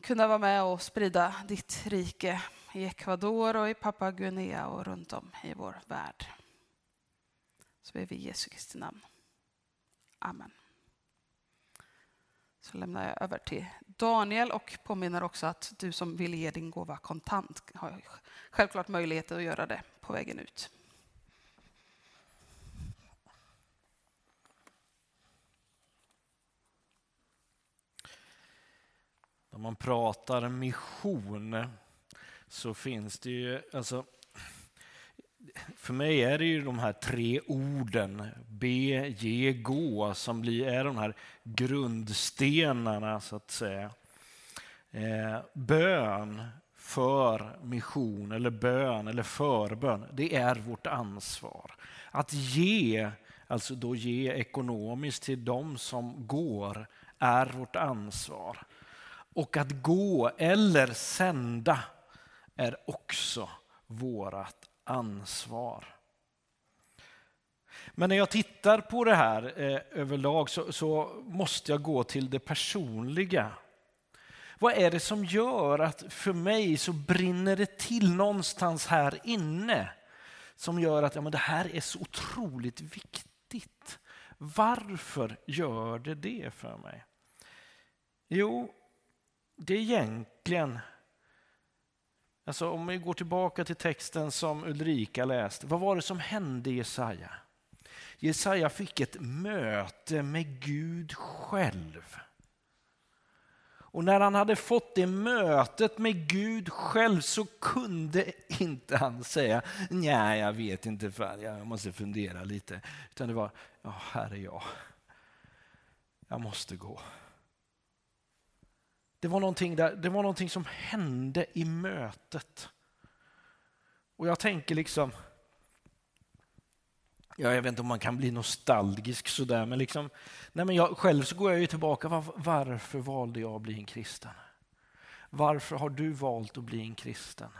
kunna 0.00 0.26
vara 0.26 0.38
med 0.38 0.62
och 0.62 0.82
sprida 0.82 1.34
ditt 1.48 1.86
rike 1.86 2.42
i 2.74 2.84
Ecuador 2.84 3.56
och 3.56 3.70
i 3.70 3.74
Papua 3.74 4.10
Guinea 4.10 4.66
och 4.66 4.84
runt 4.84 5.12
om 5.12 5.32
i 5.42 5.54
vår 5.54 5.80
värld. 5.86 6.26
Så 7.82 7.92
ber 7.92 8.06
vi 8.06 8.16
i 8.16 8.26
Jesu 8.26 8.50
Kristi 8.50 8.78
namn. 8.78 9.00
Amen. 10.18 10.50
Så 12.60 12.78
lämnar 12.78 13.08
jag 13.08 13.22
över 13.22 13.38
till 13.38 13.66
Daniel 13.86 14.50
och 14.50 14.78
påminner 14.84 15.22
också 15.22 15.46
att 15.46 15.72
du 15.78 15.92
som 15.92 16.16
vill 16.16 16.34
ge 16.34 16.50
din 16.50 16.70
gåva 16.70 16.96
kontant 16.96 17.62
har 17.74 18.04
självklart 18.50 18.88
möjlighet 18.88 19.32
att 19.32 19.42
göra 19.42 19.66
det 19.66 19.82
på 20.00 20.12
vägen 20.12 20.38
ut. 20.38 20.70
När 29.60 29.62
man 29.62 29.76
pratar 29.76 30.48
mission 30.48 31.64
så 32.48 32.74
finns 32.74 33.18
det 33.18 33.30
ju, 33.30 33.60
alltså, 33.72 34.04
för 35.76 35.92
mig 35.92 36.24
är 36.24 36.38
det 36.38 36.44
ju 36.44 36.64
de 36.64 36.78
här 36.78 36.92
tre 36.92 37.40
orden, 37.40 38.28
be, 38.48 38.68
ge, 39.08 39.52
gå, 39.52 40.14
som 40.14 40.40
blir, 40.40 40.68
är 40.68 40.84
de 40.84 40.98
här 40.98 41.14
grundstenarna 41.42 43.20
så 43.20 43.36
att 43.36 43.50
säga. 43.50 43.90
Eh, 44.90 45.38
bön 45.52 46.42
för 46.76 47.58
mission 47.62 48.32
eller 48.32 48.50
bön 48.50 49.08
eller 49.08 49.22
förbön, 49.22 50.06
det 50.12 50.36
är 50.36 50.54
vårt 50.54 50.86
ansvar. 50.86 51.74
Att 52.10 52.32
ge, 52.32 53.10
alltså 53.46 53.74
då 53.74 53.94
ge 53.94 54.32
ekonomiskt 54.32 55.22
till 55.22 55.44
de 55.44 55.78
som 55.78 56.26
går, 56.26 56.86
är 57.18 57.46
vårt 57.46 57.76
ansvar. 57.76 58.58
Och 59.34 59.56
att 59.56 59.82
gå 59.82 60.30
eller 60.38 60.86
sända 60.86 61.78
är 62.56 62.76
också 62.90 63.48
vårt 63.86 64.68
ansvar. 64.84 65.84
Men 67.94 68.08
när 68.08 68.16
jag 68.16 68.30
tittar 68.30 68.80
på 68.80 69.04
det 69.04 69.14
här 69.14 69.60
eh, 69.60 69.80
överlag 69.90 70.50
så, 70.50 70.72
så 70.72 71.22
måste 71.26 71.72
jag 71.72 71.82
gå 71.82 72.04
till 72.04 72.30
det 72.30 72.38
personliga. 72.38 73.52
Vad 74.58 74.72
är 74.72 74.90
det 74.90 75.00
som 75.00 75.24
gör 75.24 75.78
att 75.78 76.04
för 76.12 76.32
mig 76.32 76.76
så 76.76 76.92
brinner 76.92 77.56
det 77.56 77.78
till 77.78 78.14
någonstans 78.14 78.86
här 78.86 79.20
inne 79.24 79.90
som 80.56 80.80
gör 80.80 81.02
att 81.02 81.14
ja, 81.14 81.20
men 81.20 81.32
det 81.32 81.38
här 81.38 81.76
är 81.76 81.80
så 81.80 82.00
otroligt 82.00 82.80
viktigt? 82.80 83.98
Varför 84.38 85.36
gör 85.46 85.98
det 85.98 86.14
det 86.14 86.54
för 86.54 86.76
mig? 86.76 87.04
Jo, 88.28 88.74
det 89.66 89.74
är 89.74 89.78
egentligen 89.78 90.78
Alltså 92.44 92.70
om 92.70 92.86
vi 92.86 92.98
går 92.98 93.14
tillbaka 93.14 93.64
till 93.64 93.76
texten 93.76 94.30
som 94.30 94.64
Ulrika 94.64 95.24
läste. 95.24 95.66
Vad 95.66 95.80
var 95.80 95.96
det 95.96 96.02
som 96.02 96.18
hände 96.18 96.70
Jesaja? 96.70 97.30
Jesaja 98.18 98.68
fick 98.68 99.00
ett 99.00 99.16
möte 99.20 100.22
med 100.22 100.60
Gud 100.60 101.12
själv. 101.12 102.16
Och 103.92 104.04
när 104.04 104.20
han 104.20 104.34
hade 104.34 104.56
fått 104.56 104.94
det 104.94 105.06
mötet 105.06 105.98
med 105.98 106.28
Gud 106.28 106.72
själv 106.72 107.20
så 107.20 107.46
kunde 107.60 108.32
inte 108.60 108.96
han 108.96 109.24
säga 109.24 109.62
nej, 109.90 110.40
jag 110.40 110.52
vet 110.52 110.86
inte, 110.86 111.12
jag 111.18 111.66
måste 111.66 111.92
fundera 111.92 112.44
lite. 112.44 112.80
Utan 113.10 113.28
det 113.28 113.34
var, 113.34 113.50
ja, 113.82 113.94
här 114.12 114.30
är 114.30 114.36
jag. 114.36 114.62
Jag 116.28 116.40
måste 116.40 116.76
gå. 116.76 117.00
Det 119.20 119.28
var, 119.28 119.40
någonting 119.40 119.76
där, 119.76 119.96
det 119.96 120.08
var 120.08 120.22
någonting 120.22 120.50
som 120.50 120.64
hände 120.64 121.46
i 121.52 121.64
mötet. 121.64 122.68
Och 124.16 124.28
jag 124.28 124.38
tänker 124.38 124.74
liksom, 124.74 125.10
ja, 127.36 127.54
jag 127.54 127.62
vet 127.62 127.68
inte 127.68 127.82
om 127.82 127.88
man 127.88 127.98
kan 127.98 128.16
bli 128.16 128.30
nostalgisk 128.30 129.28
sådär, 129.28 129.66
men, 129.66 129.78
liksom, 129.78 130.10
nej, 130.52 130.64
men 130.64 130.76
jag, 130.76 130.98
själv 130.98 131.22
så 131.22 131.36
går 131.36 131.50
jag 131.50 131.60
ju 131.60 131.66
tillbaka, 131.66 132.08
var, 132.08 132.24
varför 132.36 132.98
valde 132.98 133.40
jag 133.40 133.54
att 133.54 133.62
bli 133.62 133.74
en 133.74 133.84
kristen? 133.84 134.32
Varför 135.30 135.76
har 135.76 135.90
du 135.90 136.12
valt 136.12 136.58
att 136.58 136.64
bli 136.64 136.80
en 136.80 136.94
kristen? 136.94 137.50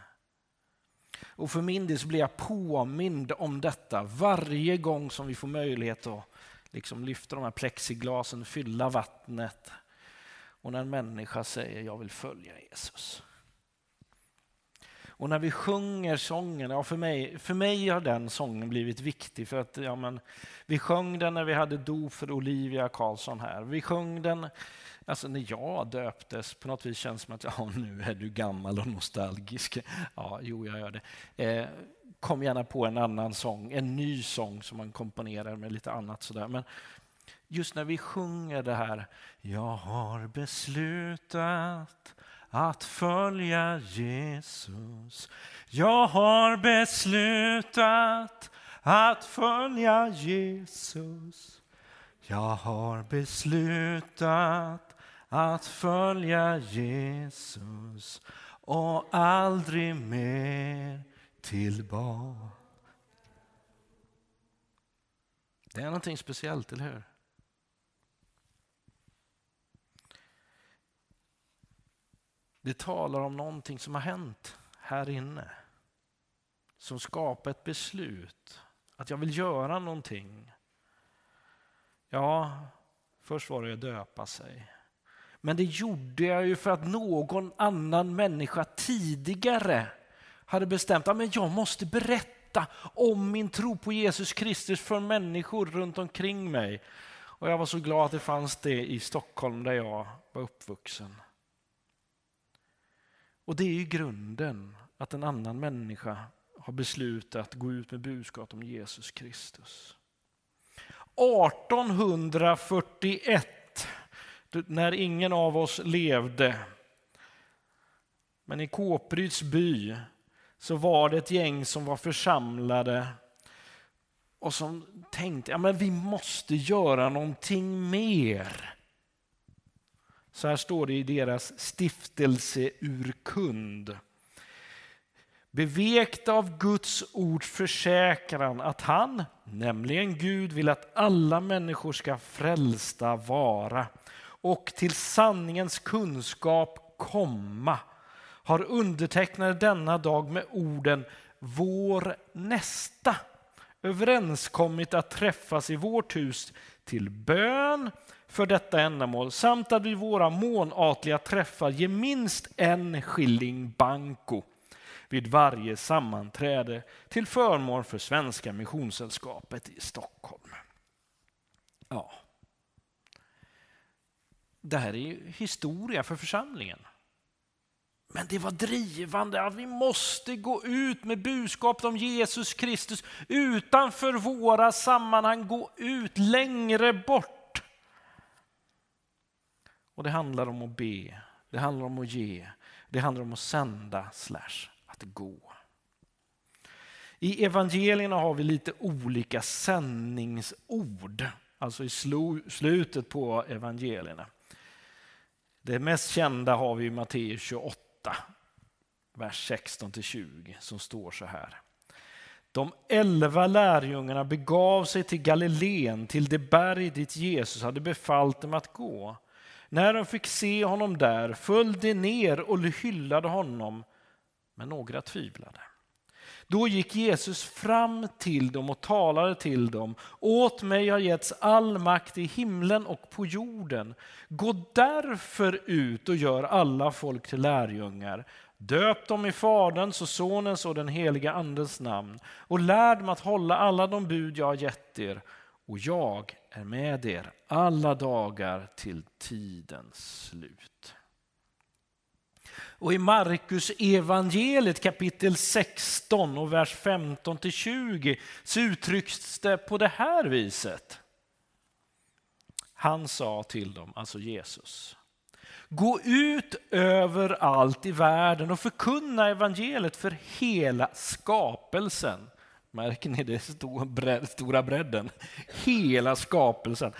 Och 1.26 1.50
för 1.50 1.62
min 1.62 1.86
del 1.86 1.98
så 1.98 2.06
blir 2.06 2.20
jag 2.20 2.36
påmind 2.36 3.32
om 3.38 3.60
detta 3.60 4.02
varje 4.02 4.76
gång 4.76 5.10
som 5.10 5.26
vi 5.26 5.34
får 5.34 5.48
möjlighet 5.48 6.06
att 6.06 6.24
liksom 6.70 7.04
lyfta 7.04 7.36
de 7.36 7.44
här 7.44 7.50
plexiglasen, 7.50 8.44
fylla 8.44 8.88
vattnet, 8.88 9.70
och 10.62 10.72
när 10.72 10.80
en 10.80 10.90
människa 10.90 11.44
säger 11.44 11.82
jag 11.82 11.98
vill 11.98 12.10
följa 12.10 12.60
Jesus. 12.70 13.22
Och 15.20 15.28
när 15.28 15.38
vi 15.38 15.50
sjunger 15.50 16.16
sången, 16.16 16.70
ja 16.70 16.82
för, 16.82 16.96
mig, 16.96 17.38
för 17.38 17.54
mig 17.54 17.88
har 17.88 18.00
den 18.00 18.30
sången 18.30 18.68
blivit 18.68 19.00
viktig 19.00 19.48
för 19.48 19.56
att 19.56 19.76
ja 19.76 19.96
men, 19.96 20.20
vi 20.66 20.78
sjöng 20.78 21.18
den 21.18 21.34
när 21.34 21.44
vi 21.44 21.54
hade 21.54 21.76
dop 21.76 22.12
för 22.12 22.30
Olivia 22.30 22.88
Karlsson 22.88 23.40
här. 23.40 23.62
Vi 23.62 23.80
sjöng 23.80 24.22
den 24.22 24.46
alltså 25.04 25.28
när 25.28 25.44
jag 25.48 25.90
döptes, 25.90 26.54
på 26.54 26.68
något 26.68 26.86
vis 26.86 26.98
känns 26.98 27.22
det 27.22 27.26
som 27.26 27.34
att 27.34 27.44
ja, 27.44 27.70
nu 27.76 28.02
är 28.02 28.14
du 28.14 28.30
gammal 28.30 28.78
och 28.78 28.86
nostalgisk. 28.86 29.78
Ja, 30.14 30.38
jo, 30.42 30.66
jag 30.66 30.78
gör 30.78 30.90
det. 31.36 31.44
Eh, 31.44 31.66
kom 32.20 32.42
gärna 32.42 32.64
på 32.64 32.86
en 32.86 32.98
annan 32.98 33.34
sång, 33.34 33.72
en 33.72 33.96
ny 33.96 34.22
sång 34.22 34.62
som 34.62 34.78
man 34.78 34.92
komponerar 34.92 35.56
med 35.56 35.72
lite 35.72 35.92
annat 35.92 36.22
sådär. 36.22 36.48
Men 36.48 36.64
just 37.52 37.74
när 37.74 37.84
vi 37.84 37.98
sjunger 37.98 38.62
det 38.62 38.74
här, 38.74 39.06
jag 39.40 39.76
har 39.76 40.26
beslutat 40.26 42.14
att 42.50 42.84
följa 42.84 43.78
Jesus. 43.78 45.28
Jag 45.68 46.06
har 46.06 46.56
beslutat 46.56 48.50
att 48.82 49.24
följa 49.24 50.08
Jesus. 50.08 51.62
Jag 52.20 52.56
har 52.56 53.02
beslutat 53.02 54.96
att 55.28 55.66
följa 55.66 56.58
Jesus 56.58 58.22
och 58.64 59.08
aldrig 59.14 59.96
mer 59.96 61.02
tillbaka. 61.40 62.48
Det 65.74 65.80
är 65.80 65.84
någonting 65.84 66.16
speciellt, 66.16 66.72
eller 66.72 66.84
hur? 66.84 67.09
Det 72.60 72.78
talar 72.78 73.20
om 73.20 73.36
någonting 73.36 73.78
som 73.78 73.94
har 73.94 74.02
hänt 74.02 74.58
här 74.80 75.10
inne. 75.10 75.50
Som 76.78 77.00
skapar 77.00 77.50
ett 77.50 77.64
beslut. 77.64 78.60
Att 78.96 79.10
jag 79.10 79.16
vill 79.16 79.38
göra 79.38 79.78
någonting. 79.78 80.52
Ja, 82.08 82.60
först 83.22 83.50
var 83.50 83.62
det 83.62 83.72
att 83.72 83.80
döpa 83.80 84.26
sig. 84.26 84.72
Men 85.40 85.56
det 85.56 85.64
gjorde 85.64 86.24
jag 86.24 86.46
ju 86.46 86.56
för 86.56 86.70
att 86.70 86.86
någon 86.86 87.52
annan 87.56 88.16
människa 88.16 88.64
tidigare 88.64 89.86
hade 90.44 90.66
bestämt 90.66 91.08
att 91.08 91.36
jag 91.36 91.50
måste 91.50 91.86
berätta 91.86 92.66
om 92.94 93.30
min 93.30 93.48
tro 93.48 93.76
på 93.76 93.92
Jesus 93.92 94.32
Kristus 94.32 94.80
för 94.80 95.00
människor 95.00 95.66
runt 95.66 95.98
omkring 95.98 96.50
mig. 96.50 96.82
Och 97.12 97.50
jag 97.50 97.58
var 97.58 97.66
så 97.66 97.78
glad 97.78 98.04
att 98.04 98.10
det 98.10 98.18
fanns 98.18 98.56
det 98.56 98.86
i 98.86 99.00
Stockholm 99.00 99.64
där 99.64 99.72
jag 99.72 100.06
var 100.32 100.42
uppvuxen. 100.42 101.14
Och 103.50 103.56
det 103.56 103.64
är 103.64 103.72
ju 103.72 103.84
grunden, 103.84 104.76
att 104.98 105.14
en 105.14 105.24
annan 105.24 105.60
människa 105.60 106.18
har 106.58 106.72
beslutat 106.72 107.48
att 107.48 107.54
gå 107.54 107.72
ut 107.72 107.90
med 107.90 108.00
budskap 108.00 108.54
om 108.54 108.62
Jesus 108.62 109.10
Kristus. 109.10 109.96
1841, 111.16 113.88
när 114.52 114.94
ingen 114.94 115.32
av 115.32 115.56
oss 115.56 115.80
levde, 115.84 116.58
men 118.44 118.60
i 118.60 118.68
Kåpryds 118.68 119.42
by 119.42 119.96
så 120.58 120.76
var 120.76 121.08
det 121.08 121.18
ett 121.18 121.30
gäng 121.30 121.64
som 121.64 121.84
var 121.84 121.96
församlade 121.96 123.06
och 124.38 124.54
som 124.54 125.04
tänkte 125.12 125.54
att 125.54 125.62
ja, 125.62 125.72
vi 125.72 125.90
måste 125.90 126.56
göra 126.56 127.08
någonting 127.08 127.90
mer 127.90 128.74
så 130.40 130.48
här 130.48 130.56
står 130.56 130.86
det 130.86 130.92
i 130.92 131.02
deras 131.02 131.58
stiftelseurkund. 131.58 133.96
Bevekt 135.50 136.28
av 136.28 136.58
Guds 136.58 137.04
ords 137.12 137.50
försäkran 137.50 138.60
att 138.60 138.80
han, 138.80 139.24
nämligen 139.44 140.18
Gud, 140.18 140.52
vill 140.52 140.68
att 140.68 140.96
alla 140.96 141.40
människor 141.40 141.92
ska 141.92 142.18
frälsta 142.18 143.16
vara 143.16 143.86
och 144.22 144.72
till 144.76 144.94
sanningens 144.94 145.78
kunskap 145.78 146.94
komma 146.98 147.78
har 148.22 148.62
undertecknare 148.62 149.52
denna 149.52 149.98
dag 149.98 150.30
med 150.30 150.44
orden 150.50 151.04
vår 151.38 152.16
nästa 152.32 153.16
överenskommit 153.82 154.94
att 154.94 155.10
träffas 155.10 155.70
i 155.70 155.76
vårt 155.76 156.16
hus 156.16 156.52
till 156.84 157.10
bön 157.10 157.90
för 158.30 158.46
detta 158.46 158.80
ändamål 158.80 159.32
samt 159.32 159.72
att 159.72 159.82
vid 159.82 159.96
våra 159.96 160.30
månatliga 160.30 161.18
träffar 161.18 161.70
ge 161.70 161.88
minst 161.88 162.48
en 162.56 163.02
skilling 163.02 163.74
banko 163.78 164.42
vid 165.08 165.26
varje 165.26 165.76
sammanträde 165.76 166.82
till 167.08 167.26
förmån 167.26 167.84
för 167.84 167.98
Svenska 167.98 168.52
Missionssällskapet 168.52 169.68
i 169.68 169.80
Stockholm. 169.80 170.54
Ja. 171.88 172.12
Det 174.60 174.78
här 174.78 174.94
är 174.94 175.32
historia 175.36 176.02
för 176.02 176.16
församlingen. 176.16 176.78
Men 178.12 178.26
det 178.28 178.38
var 178.38 178.50
drivande 178.50 179.42
att 179.42 179.54
vi 179.54 179.66
måste 179.66 180.36
gå 180.36 180.64
ut 180.64 181.04
med 181.04 181.22
budskapet 181.22 181.84
om 181.84 181.96
Jesus 181.96 182.54
Kristus 182.54 183.04
utanför 183.28 184.12
våra 184.12 184.72
sammanhang, 184.72 185.46
gå 185.46 185.70
ut 185.76 186.18
längre 186.18 186.92
bort. 186.92 187.39
Och 190.00 190.04
det 190.04 190.10
handlar 190.10 190.46
om 190.46 190.62
att 190.62 190.76
be, 190.76 191.20
det 191.50 191.58
handlar 191.58 191.86
om 191.86 191.98
att 191.98 192.12
ge, 192.12 192.46
det 192.88 192.98
handlar 192.98 193.22
om 193.22 193.32
att 193.32 193.38
sända 193.38 194.10
slash 194.12 194.68
att 194.86 195.02
gå. 195.02 195.52
I 197.18 197.44
evangelierna 197.44 198.16
har 198.16 198.34
vi 198.34 198.42
lite 198.42 198.72
olika 198.78 199.42
sändningsord, 199.42 201.24
alltså 201.58 201.84
i 201.84 201.88
slutet 202.48 203.08
på 203.08 203.44
evangelierna. 203.48 204.26
Det 205.62 205.78
mest 205.78 206.10
kända 206.10 206.54
har 206.54 206.74
vi 206.74 206.84
i 206.84 206.90
Matteus 206.90 207.42
28 207.42 208.16
vers 209.14 209.50
16-20 209.50 210.54
som 210.60 210.78
står 210.78 211.10
så 211.10 211.24
här. 211.24 211.60
De 212.52 212.72
elva 212.88 213.46
lärjungarna 213.46 214.24
begav 214.24 214.84
sig 214.84 215.02
till 215.02 215.22
Galileen, 215.22 216.06
till 216.06 216.24
det 216.24 216.38
berg 216.38 216.90
dit 216.90 217.16
Jesus 217.16 217.62
hade 217.62 217.80
befallt 217.80 218.40
dem 218.40 218.54
att 218.54 218.72
gå. 218.72 219.16
När 219.72 219.94
de 219.94 220.06
fick 220.06 220.26
se 220.26 220.64
honom 220.64 220.98
där 220.98 221.32
föll 221.32 221.72
de 221.72 221.94
ner 221.94 222.40
och 222.40 222.58
hyllade 222.58 223.28
honom, 223.28 223.84
men 224.54 224.68
några 224.68 225.02
tvivlade. 225.02 225.60
Då 226.46 226.68
gick 226.68 226.94
Jesus 226.94 227.44
fram 227.44 228.08
till 228.18 228.52
dem 228.52 228.70
och 228.70 228.80
talade 228.80 229.34
till 229.34 229.70
dem. 229.70 229.94
Åt 230.20 230.62
mig 230.62 230.88
har 230.88 230.98
getts 230.98 231.32
all 231.40 231.78
makt 231.78 232.18
i 232.18 232.24
himlen 232.24 232.86
och 232.86 233.10
på 233.10 233.26
jorden. 233.26 233.94
Gå 234.28 234.52
därför 234.74 235.60
ut 235.66 236.08
och 236.08 236.16
gör 236.16 236.42
alla 236.42 236.92
folk 236.92 237.28
till 237.28 237.40
lärjungar. 237.40 238.24
Döp 238.56 239.08
dem 239.08 239.26
i 239.26 239.32
Faderns 239.32 240.02
och 240.02 240.08
Sonens 240.08 240.66
och 240.66 240.74
den 240.74 240.88
heliga 240.88 241.32
Andens 241.32 241.80
namn 241.80 242.18
och 242.26 242.60
lär 242.60 242.96
dem 242.96 243.08
att 243.08 243.20
hålla 243.20 243.56
alla 243.56 243.86
de 243.86 244.08
bud 244.08 244.38
jag 244.38 244.46
har 244.46 244.54
gett 244.54 244.98
er. 244.98 245.20
Och 245.70 245.78
jag 245.78 246.34
är 246.50 246.64
med 246.64 247.06
er 247.06 247.32
alla 247.46 247.94
dagar 247.94 248.68
till 248.76 249.02
tidens 249.18 250.26
slut. 250.28 250.94
Och 252.52 252.92
i 252.92 252.98
Markus 252.98 253.70
evangeliet 253.78 254.80
kapitel 254.80 255.36
16 255.36 256.38
och 256.38 256.52
vers 256.52 256.74
15 256.74 257.38
till 257.38 257.52
20 257.52 258.20
så 258.44 258.60
uttrycks 258.60 259.38
det 259.38 259.56
på 259.56 259.78
det 259.78 259.88
här 259.88 260.24
viset. 260.24 261.00
Han 262.74 263.08
sa 263.08 263.42
till 263.42 263.74
dem, 263.74 263.92
alltså 263.96 264.18
Jesus, 264.18 264.96
gå 265.68 266.00
ut 266.04 266.54
överallt 266.70 267.86
i 267.86 267.92
världen 267.92 268.50
och 268.50 268.60
förkunna 268.60 269.28
evangeliet 269.28 269.96
för 269.96 270.16
hela 270.38 270.90
skapelsen. 270.94 272.30
Märker 272.70 273.10
ni 273.10 273.24
det 273.24 273.38
stora 274.28 274.62
bredden? 274.62 275.10
Hela 275.64 276.16
skapelsen. 276.16 276.92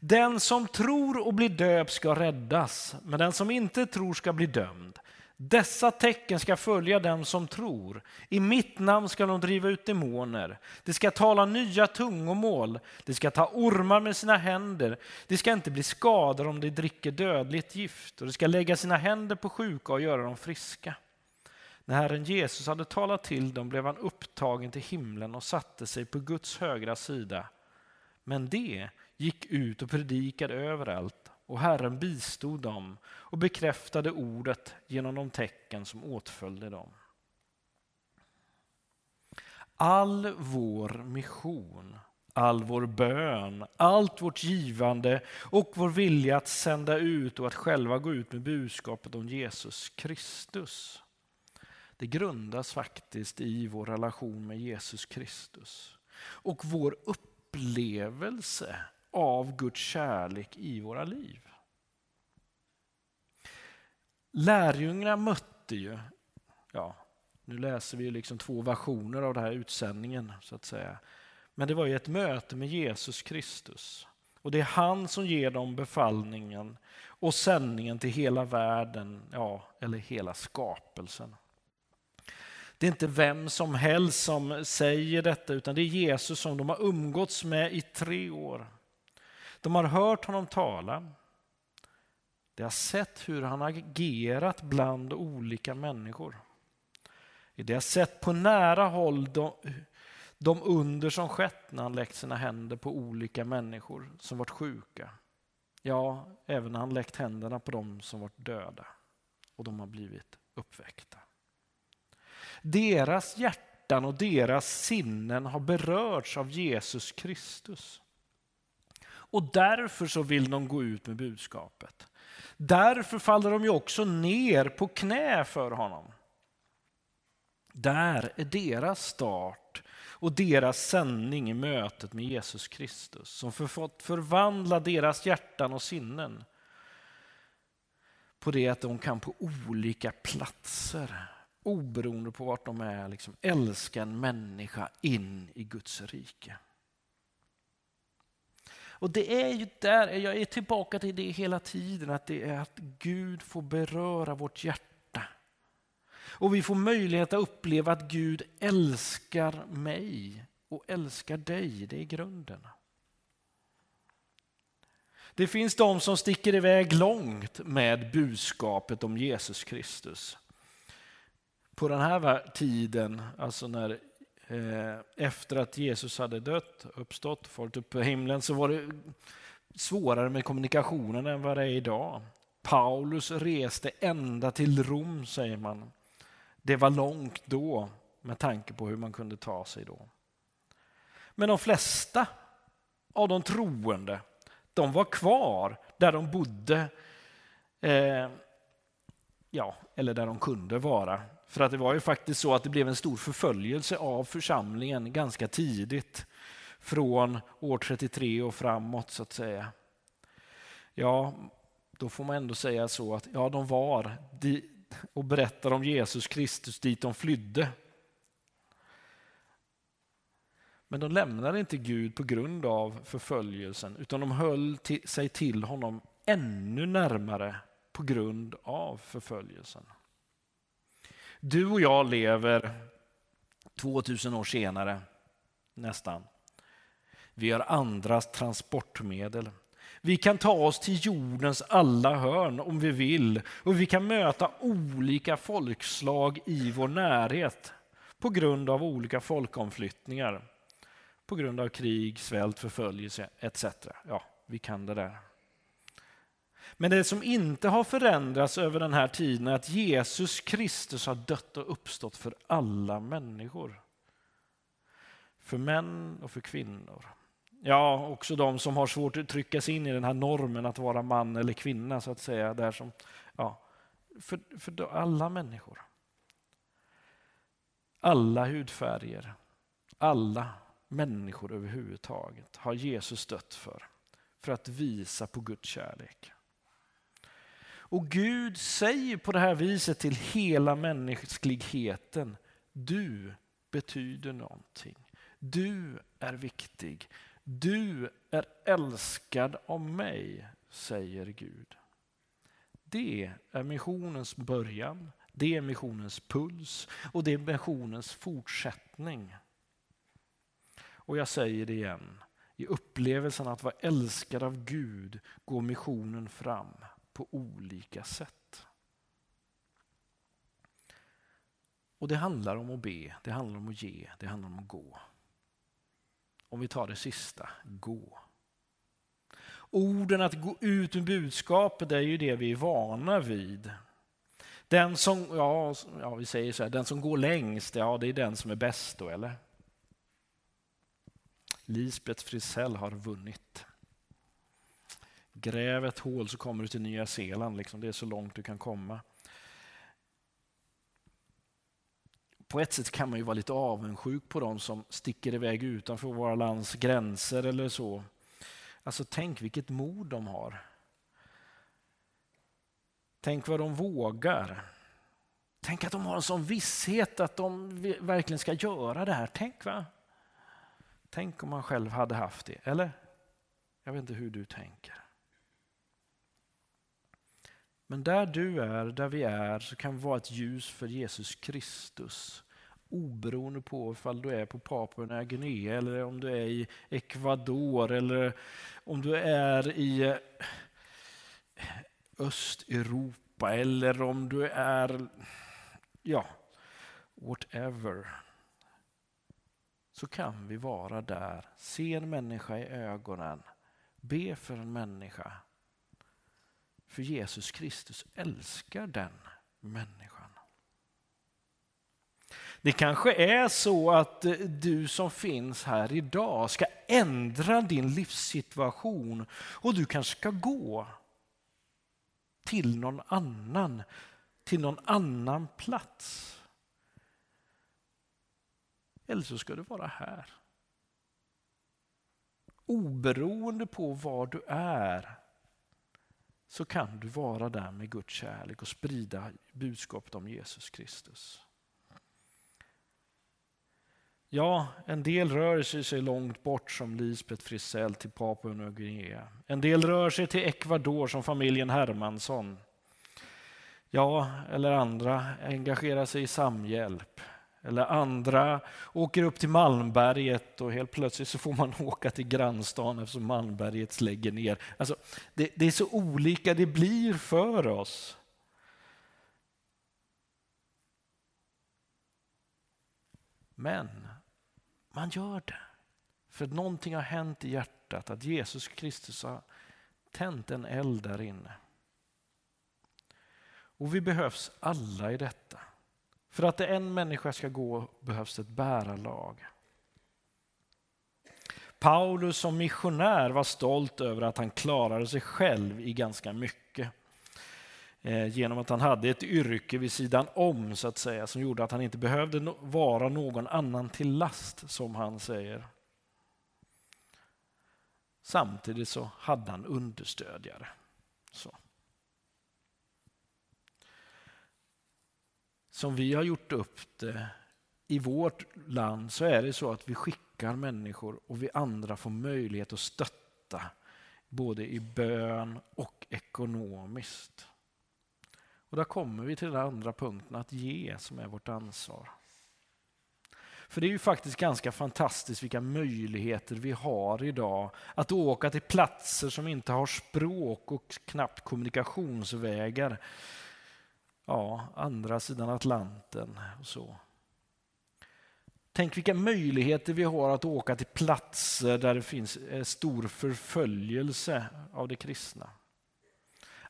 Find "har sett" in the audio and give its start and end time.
92.62-93.28, 97.72-98.20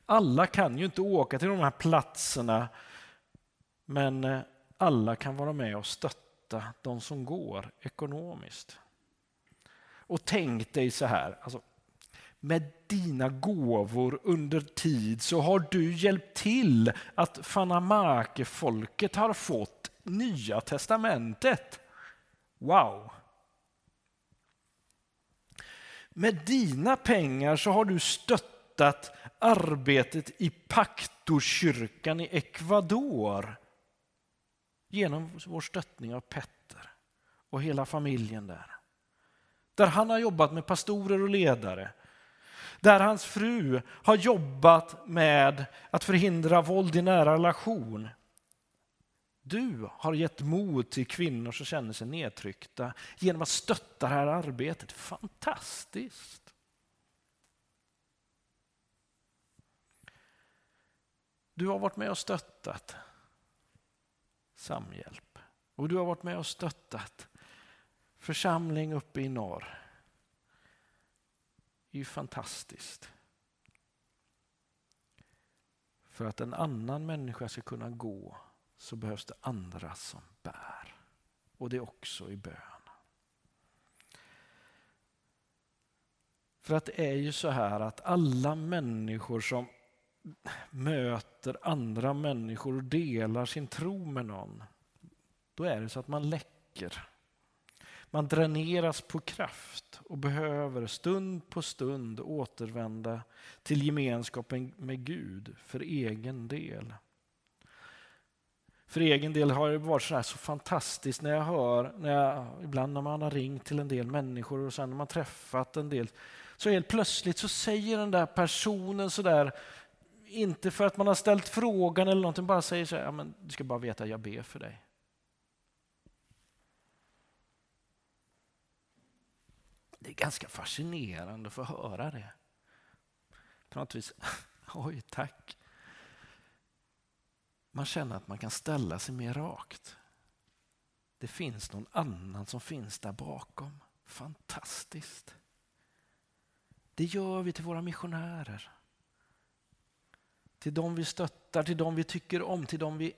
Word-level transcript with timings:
Alla 0.06 0.46
kan 0.46 0.78
ju 0.78 0.84
inte 0.84 1.00
åka 1.00 1.38
till 1.38 1.48
de 1.48 1.58
här 1.58 1.70
platserna, 1.70 2.68
men 3.84 4.24
eh, 4.24 4.40
alla 4.76 5.16
kan 5.16 5.36
vara 5.36 5.52
med 5.52 5.76
och 5.76 5.86
stötta 5.86 6.64
de 6.82 7.00
som 7.00 7.24
går 7.24 7.70
ekonomiskt. 7.80 8.78
Och 9.84 10.24
tänk 10.24 10.72
dig 10.72 10.90
så 10.90 11.06
här, 11.06 11.38
alltså, 11.42 11.60
med 12.40 12.72
dina 12.86 13.28
gåvor 13.28 14.20
under 14.22 14.60
tid 14.60 15.22
så 15.22 15.40
har 15.40 15.66
du 15.70 15.94
hjälpt 15.94 16.36
till 16.36 16.92
att 17.14 17.46
Fanamake-folket 17.46 19.16
har 19.16 19.32
fått 19.32 19.90
Nya 20.02 20.60
testamentet. 20.60 21.80
Wow! 22.58 23.10
Med 26.10 26.38
dina 26.46 26.96
pengar 26.96 27.56
så 27.56 27.70
har 27.70 27.84
du 27.84 27.98
stöttat 27.98 29.12
arbetet 29.38 30.30
i 30.38 30.50
Pactokyrkan 30.50 32.20
i 32.20 32.24
Ecuador 32.24 33.56
genom 34.88 35.30
vår 35.46 35.60
stöttning 35.60 36.14
av 36.14 36.20
Petter 36.20 36.92
och 37.50 37.62
hela 37.62 37.86
familjen 37.86 38.46
där. 38.46 38.76
Där 39.74 39.86
han 39.86 40.10
har 40.10 40.18
jobbat 40.18 40.52
med 40.52 40.66
pastorer 40.66 41.22
och 41.22 41.28
ledare. 41.28 41.90
Där 42.80 43.00
hans 43.00 43.24
fru 43.24 43.80
har 43.88 44.16
jobbat 44.16 45.06
med 45.06 45.64
att 45.90 46.04
förhindra 46.04 46.62
våld 46.62 46.96
i 46.96 47.02
nära 47.02 47.34
relation. 47.34 48.08
Du 49.42 49.88
har 49.92 50.14
gett 50.14 50.40
mod 50.40 50.90
till 50.90 51.06
kvinnor 51.06 51.52
som 51.52 51.66
känner 51.66 51.92
sig 51.92 52.06
nedtryckta 52.06 52.94
genom 53.18 53.42
att 53.42 53.48
stötta 53.48 54.08
det 54.08 54.14
här 54.14 54.26
arbetet. 54.26 54.92
Fantastiskt! 54.92 56.54
Du 61.54 61.66
har 61.66 61.78
varit 61.78 61.96
med 61.96 62.10
och 62.10 62.18
stöttat 62.18 62.96
Samhjälp. 64.56 65.38
Och 65.74 65.88
du 65.88 65.96
har 65.96 66.04
varit 66.04 66.22
med 66.22 66.38
och 66.38 66.46
stöttat 66.46 67.28
församling 68.18 68.92
uppe 68.92 69.20
i 69.20 69.28
norr. 69.28 69.87
Det 71.98 72.00
är 72.00 72.04
ju 72.04 72.12
fantastiskt. 72.14 73.10
För 76.08 76.24
att 76.24 76.40
en 76.40 76.54
annan 76.54 77.06
människa 77.06 77.48
ska 77.48 77.60
kunna 77.62 77.90
gå 77.90 78.36
så 78.76 78.96
behövs 78.96 79.24
det 79.24 79.34
andra 79.40 79.94
som 79.94 80.20
bär. 80.42 80.96
Och 81.56 81.70
det 81.70 81.76
är 81.76 81.80
också 81.80 82.30
i 82.30 82.36
bön. 82.36 82.82
För 86.60 86.74
att 86.74 86.84
det 86.84 87.08
är 87.10 87.14
ju 87.14 87.32
så 87.32 87.48
här 87.48 87.80
att 87.80 88.00
alla 88.00 88.54
människor 88.54 89.40
som 89.40 89.66
möter 90.70 91.56
andra 91.62 92.14
människor 92.14 92.76
och 92.76 92.84
delar 92.84 93.46
sin 93.46 93.66
tro 93.66 94.04
med 94.04 94.26
någon, 94.26 94.62
då 95.54 95.64
är 95.64 95.80
det 95.80 95.88
så 95.88 96.00
att 96.00 96.08
man 96.08 96.30
läcker. 96.30 97.08
Man 98.10 98.28
dräneras 98.28 99.00
på 99.00 99.20
kraft 99.20 100.00
och 100.04 100.18
behöver 100.18 100.86
stund 100.86 101.50
på 101.50 101.62
stund 101.62 102.20
återvända 102.20 103.22
till 103.62 103.82
gemenskapen 103.82 104.72
med 104.76 105.04
Gud 105.04 105.56
för 105.64 105.80
egen 105.80 106.48
del. 106.48 106.94
För 108.86 109.00
egen 109.00 109.32
del 109.32 109.50
har 109.50 109.70
det 109.70 109.78
varit 109.78 110.02
så, 110.02 110.14
här 110.14 110.22
så 110.22 110.38
fantastiskt 110.38 111.22
när 111.22 111.30
jag 111.30 111.42
hör, 111.42 111.92
när 111.98 112.12
jag, 112.12 112.46
ibland 112.62 112.92
när 112.92 113.00
man 113.00 113.22
har 113.22 113.30
ringt 113.30 113.64
till 113.64 113.78
en 113.78 113.88
del 113.88 114.06
människor 114.06 114.58
och 114.58 114.74
sen 114.74 114.90
när 114.90 114.96
man 114.96 115.06
träffat 115.06 115.76
en 115.76 115.88
del, 115.88 116.08
så 116.56 116.70
helt 116.70 116.88
plötsligt 116.88 117.38
så 117.38 117.48
säger 117.48 117.98
den 117.98 118.10
där 118.10 118.26
personen 118.26 119.10
sådär, 119.10 119.52
inte 120.26 120.70
för 120.70 120.86
att 120.86 120.96
man 120.96 121.06
har 121.06 121.14
ställt 121.14 121.48
frågan 121.48 122.08
eller 122.08 122.20
någonting, 122.20 122.46
bara 122.46 122.62
säger 122.62 122.84
så 122.84 122.96
här, 122.96 123.04
ja, 123.04 123.10
men 123.10 123.34
du 123.40 123.50
ska 123.50 123.64
bara 123.64 123.78
veta 123.78 124.04
att 124.04 124.10
jag 124.10 124.20
ber 124.20 124.42
för 124.42 124.58
dig. 124.58 124.82
Det 129.98 130.10
är 130.10 130.14
ganska 130.14 130.48
fascinerande 130.48 131.46
att 131.46 131.54
få 131.54 131.62
höra 131.62 132.10
det. 132.10 132.32
På 133.68 133.78
något 133.78 133.94
vis, 133.94 134.12
oj 134.74 135.02
tack. 135.10 135.58
Man 137.70 137.86
känner 137.86 138.16
att 138.16 138.28
man 138.28 138.38
kan 138.38 138.50
ställa 138.50 138.98
sig 138.98 139.14
mer 139.14 139.34
rakt. 139.34 139.96
Det 141.18 141.28
finns 141.28 141.72
någon 141.72 141.86
annan 141.92 142.46
som 142.46 142.60
finns 142.60 142.98
där 142.98 143.12
bakom. 143.12 143.80
Fantastiskt. 144.04 145.34
Det 146.94 147.04
gör 147.04 147.42
vi 147.42 147.52
till 147.52 147.64
våra 147.64 147.82
missionärer 147.82 148.78
till 150.58 150.74
de 150.74 150.94
vi 150.94 151.04
stöttar, 151.04 151.62
till 151.62 151.76
de 151.76 151.94
vi 151.94 152.04
tycker 152.04 152.42
om, 152.42 152.66
till 152.66 152.78
de 152.78 152.98
vi 152.98 153.12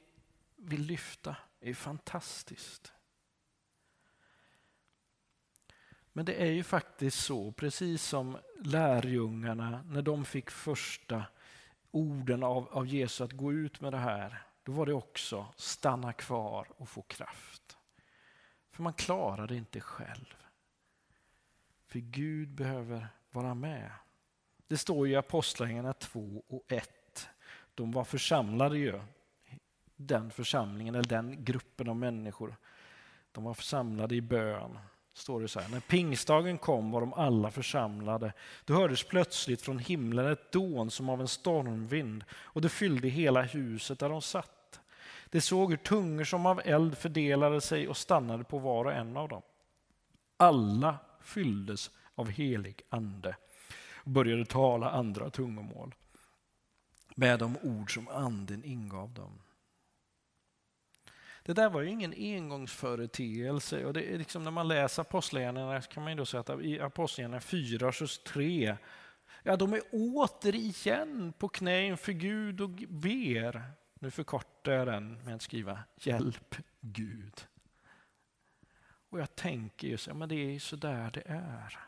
vill 0.56 0.82
lyfta. 0.82 1.36
Det 1.58 1.70
är 1.70 1.74
fantastiskt. 1.74 2.92
Men 6.12 6.24
det 6.24 6.34
är 6.34 6.50
ju 6.50 6.62
faktiskt 6.62 7.24
så, 7.24 7.52
precis 7.52 8.02
som 8.02 8.38
lärjungarna 8.64 9.84
när 9.88 10.02
de 10.02 10.24
fick 10.24 10.50
första 10.50 11.24
orden 11.90 12.42
av, 12.42 12.68
av 12.68 12.86
Jesus 12.86 13.20
att 13.20 13.32
gå 13.32 13.52
ut 13.52 13.80
med 13.80 13.92
det 13.92 13.98
här, 13.98 14.42
då 14.62 14.72
var 14.72 14.86
det 14.86 14.94
också 14.94 15.46
stanna 15.56 16.12
kvar 16.12 16.66
och 16.76 16.88
få 16.88 17.02
kraft. 17.02 17.76
För 18.70 18.82
man 18.82 18.92
klarar 18.92 19.46
det 19.46 19.56
inte 19.56 19.80
själv. 19.80 20.34
För 21.86 21.98
Gud 21.98 22.48
behöver 22.48 23.08
vara 23.30 23.54
med. 23.54 23.90
Det 24.66 24.78
står 24.78 25.08
i 25.08 25.16
Apostlagärningarna 25.16 25.92
2 25.92 26.44
och 26.48 26.72
1 26.72 26.90
de 27.80 27.92
var 27.92 28.04
församlade 28.04 28.78
ju, 28.78 29.00
den 29.96 30.30
församlingen 30.30 30.94
eller 30.94 31.08
den 31.08 31.44
gruppen 31.44 31.88
av 31.88 31.96
människor. 31.96 32.56
De 33.32 33.44
var 33.44 33.54
församlade 33.54 34.14
i 34.14 34.20
bön. 34.20 34.78
Står 35.12 35.40
det 35.40 35.48
så 35.48 35.60
här. 35.60 35.68
När 35.68 35.80
pingstdagen 35.80 36.58
kom 36.58 36.90
var 36.90 37.00
de 37.00 37.12
alla 37.12 37.50
församlade. 37.50 38.32
Då 38.64 38.74
hördes 38.74 39.04
plötsligt 39.04 39.62
från 39.62 39.78
himlen 39.78 40.26
ett 40.26 40.52
dån 40.52 40.90
som 40.90 41.08
av 41.08 41.20
en 41.20 41.28
stormvind 41.28 42.24
och 42.32 42.60
det 42.60 42.68
fyllde 42.68 43.08
hela 43.08 43.42
huset 43.42 43.98
där 43.98 44.08
de 44.08 44.22
satt. 44.22 44.80
De 45.30 45.40
såg 45.40 45.70
hur 45.70 45.76
tungor 45.76 46.24
som 46.24 46.46
av 46.46 46.60
eld 46.64 46.98
fördelade 46.98 47.60
sig 47.60 47.88
och 47.88 47.96
stannade 47.96 48.44
på 48.44 48.58
var 48.58 48.84
och 48.84 48.92
en 48.92 49.16
av 49.16 49.28
dem. 49.28 49.42
Alla 50.36 50.98
fylldes 51.20 51.90
av 52.14 52.28
helig 52.28 52.82
ande 52.88 53.36
och 53.94 54.10
började 54.10 54.44
tala 54.44 54.90
andra 54.90 55.30
tungomål 55.30 55.94
med 57.14 57.38
de 57.38 57.56
ord 57.62 57.94
som 57.94 58.08
anden 58.08 58.64
ingav 58.64 59.12
dem. 59.14 59.38
Det 61.42 61.52
där 61.52 61.70
var 61.70 61.80
ju 61.80 61.88
ingen 61.88 62.12
engångsföreteelse. 62.12 63.84
Och 63.84 63.92
det 63.92 64.14
är 64.14 64.18
liksom 64.18 64.44
när 64.44 64.50
man 64.50 64.68
läser 64.68 65.02
Apostlagärningarna 65.02 65.80
kan 65.80 66.02
man 66.02 66.12
ju 66.12 66.18
då 66.18 66.26
säga 66.26 66.40
att 66.40 66.60
i 66.60 66.80
Apostlagärningarna 66.80 67.40
4, 67.40 67.92
23, 67.92 68.76
ja 69.42 69.56
de 69.56 69.72
är 69.72 69.82
återigen 69.92 71.32
på 71.38 71.48
knä 71.48 71.82
inför 71.82 72.12
Gud 72.12 72.60
och 72.60 72.70
ber. 72.88 73.62
Nu 74.00 74.10
förkortar 74.10 74.72
jag 74.72 74.86
den 74.86 75.24
med 75.24 75.34
att 75.34 75.42
skriva 75.42 75.78
Hjälp 75.96 76.56
Gud. 76.80 77.46
Och 79.10 79.20
jag 79.20 79.36
tänker 79.36 79.88
ju 79.88 79.96
så, 79.96 80.10
ja, 80.10 80.14
men 80.14 80.28
det 80.28 80.34
är 80.34 80.50
ju 80.50 80.60
så 80.60 80.76
där 80.76 81.10
det 81.10 81.22
är. 81.26 81.78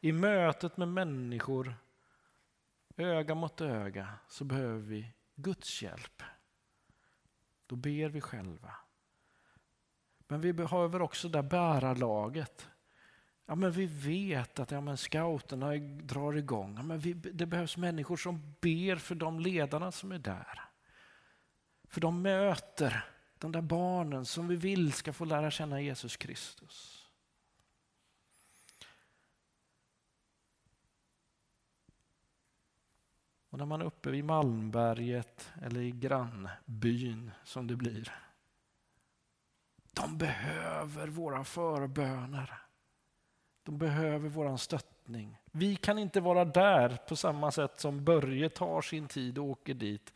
I 0.00 0.12
mötet 0.12 0.76
med 0.76 0.88
människor, 0.88 1.74
öga 2.96 3.34
mot 3.34 3.60
öga, 3.60 4.08
så 4.28 4.44
behöver 4.44 4.78
vi 4.78 5.12
Guds 5.34 5.82
hjälp. 5.82 6.22
Då 7.66 7.76
ber 7.76 8.08
vi 8.08 8.20
själva. 8.20 8.72
Men 10.28 10.40
vi 10.40 10.52
behöver 10.52 11.02
också 11.02 11.28
det 11.28 11.42
bärarlaget. 11.42 12.68
Ja, 13.46 13.54
men 13.54 13.72
vi 13.72 13.86
vet 13.86 14.58
att 14.58 14.70
ja, 14.70 14.80
men 14.80 14.96
scouterna 14.96 15.76
drar 16.02 16.36
igång. 16.36 16.74
Ja, 16.76 16.82
men 16.82 16.98
vi, 16.98 17.12
det 17.12 17.46
behövs 17.46 17.76
människor 17.76 18.16
som 18.16 18.54
ber 18.60 18.96
för 18.96 19.14
de 19.14 19.40
ledarna 19.40 19.92
som 19.92 20.12
är 20.12 20.18
där. 20.18 20.60
För 21.88 22.00
de 22.00 22.22
möter 22.22 23.04
de 23.38 23.52
där 23.52 23.62
barnen 23.62 24.24
som 24.24 24.48
vi 24.48 24.56
vill 24.56 24.92
ska 24.92 25.12
få 25.12 25.24
lära 25.24 25.50
känna 25.50 25.80
Jesus 25.80 26.16
Kristus. 26.16 27.05
Och 33.56 33.60
när 33.60 33.66
man 33.66 33.80
är 33.80 33.84
uppe 33.84 34.10
vid 34.10 34.24
Malmberget 34.24 35.52
eller 35.62 35.80
i 35.80 35.90
grannbyn 35.90 37.30
som 37.44 37.66
det 37.66 37.76
blir. 37.76 38.12
De 39.92 40.18
behöver 40.18 41.08
våra 41.08 41.44
förböner. 41.44 42.58
De 43.62 43.78
behöver 43.78 44.28
vår 44.28 44.56
stöttning. 44.56 45.38
Vi 45.52 45.76
kan 45.76 45.98
inte 45.98 46.20
vara 46.20 46.44
där 46.44 46.96
på 47.08 47.16
samma 47.16 47.50
sätt 47.50 47.80
som 47.80 48.04
Börje 48.04 48.48
tar 48.48 48.80
sin 48.80 49.08
tid 49.08 49.38
och 49.38 49.44
åker 49.44 49.74
dit. 49.74 50.12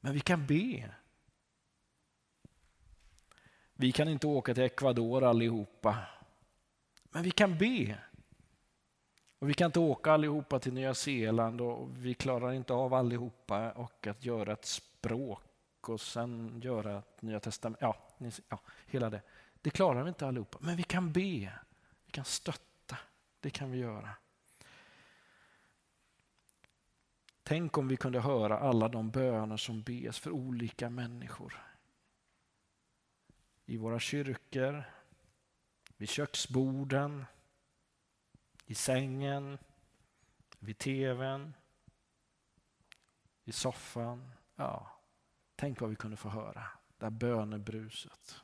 Men 0.00 0.12
vi 0.12 0.20
kan 0.20 0.46
be. 0.46 0.90
Vi 3.74 3.92
kan 3.92 4.08
inte 4.08 4.26
åka 4.26 4.54
till 4.54 4.62
Ecuador 4.62 5.24
allihopa. 5.24 5.96
Men 7.10 7.22
vi 7.22 7.30
kan 7.30 7.58
be. 7.58 7.98
Och 9.38 9.48
vi 9.48 9.54
kan 9.54 9.66
inte 9.66 9.80
åka 9.80 10.12
allihopa 10.12 10.58
till 10.58 10.72
Nya 10.72 10.94
Zeeland 10.94 11.60
och 11.60 11.88
vi 11.96 12.14
klarar 12.14 12.52
inte 12.52 12.72
av 12.72 12.94
allihopa 12.94 13.72
och 13.72 14.06
att 14.06 14.24
göra 14.24 14.52
ett 14.52 14.64
språk 14.64 15.88
och 15.88 16.00
sen 16.00 16.60
göra 16.64 16.98
ett 16.98 17.22
Nya 17.22 17.40
Testament. 17.40 17.78
Ja, 17.80 17.96
ja, 18.48 18.60
hela 18.86 19.10
det. 19.10 19.22
Det 19.62 19.70
klarar 19.70 20.02
vi 20.02 20.08
inte 20.08 20.26
allihopa, 20.26 20.58
men 20.60 20.76
vi 20.76 20.82
kan 20.82 21.12
be. 21.12 21.52
Vi 22.04 22.10
kan 22.10 22.24
stötta. 22.24 22.96
Det 23.40 23.50
kan 23.50 23.70
vi 23.70 23.78
göra. 23.78 24.10
Tänk 27.42 27.78
om 27.78 27.88
vi 27.88 27.96
kunde 27.96 28.20
höra 28.20 28.58
alla 28.58 28.88
de 28.88 29.10
böner 29.10 29.56
som 29.56 29.82
bes 29.82 30.18
för 30.18 30.30
olika 30.30 30.90
människor. 30.90 31.62
I 33.66 33.76
våra 33.76 33.98
kyrkor, 33.98 34.84
vid 35.96 36.08
köksborden, 36.08 37.24
i 38.68 38.74
sängen, 38.74 39.58
vid 40.58 40.78
tvn, 40.78 41.54
i 43.44 43.52
soffan. 43.52 44.32
Ja, 44.56 45.00
tänk 45.56 45.80
vad 45.80 45.90
vi 45.90 45.96
kunde 45.96 46.16
få 46.16 46.28
höra, 46.28 46.66
det 46.98 47.06
här 47.06 47.10
bönebruset. 47.10 48.40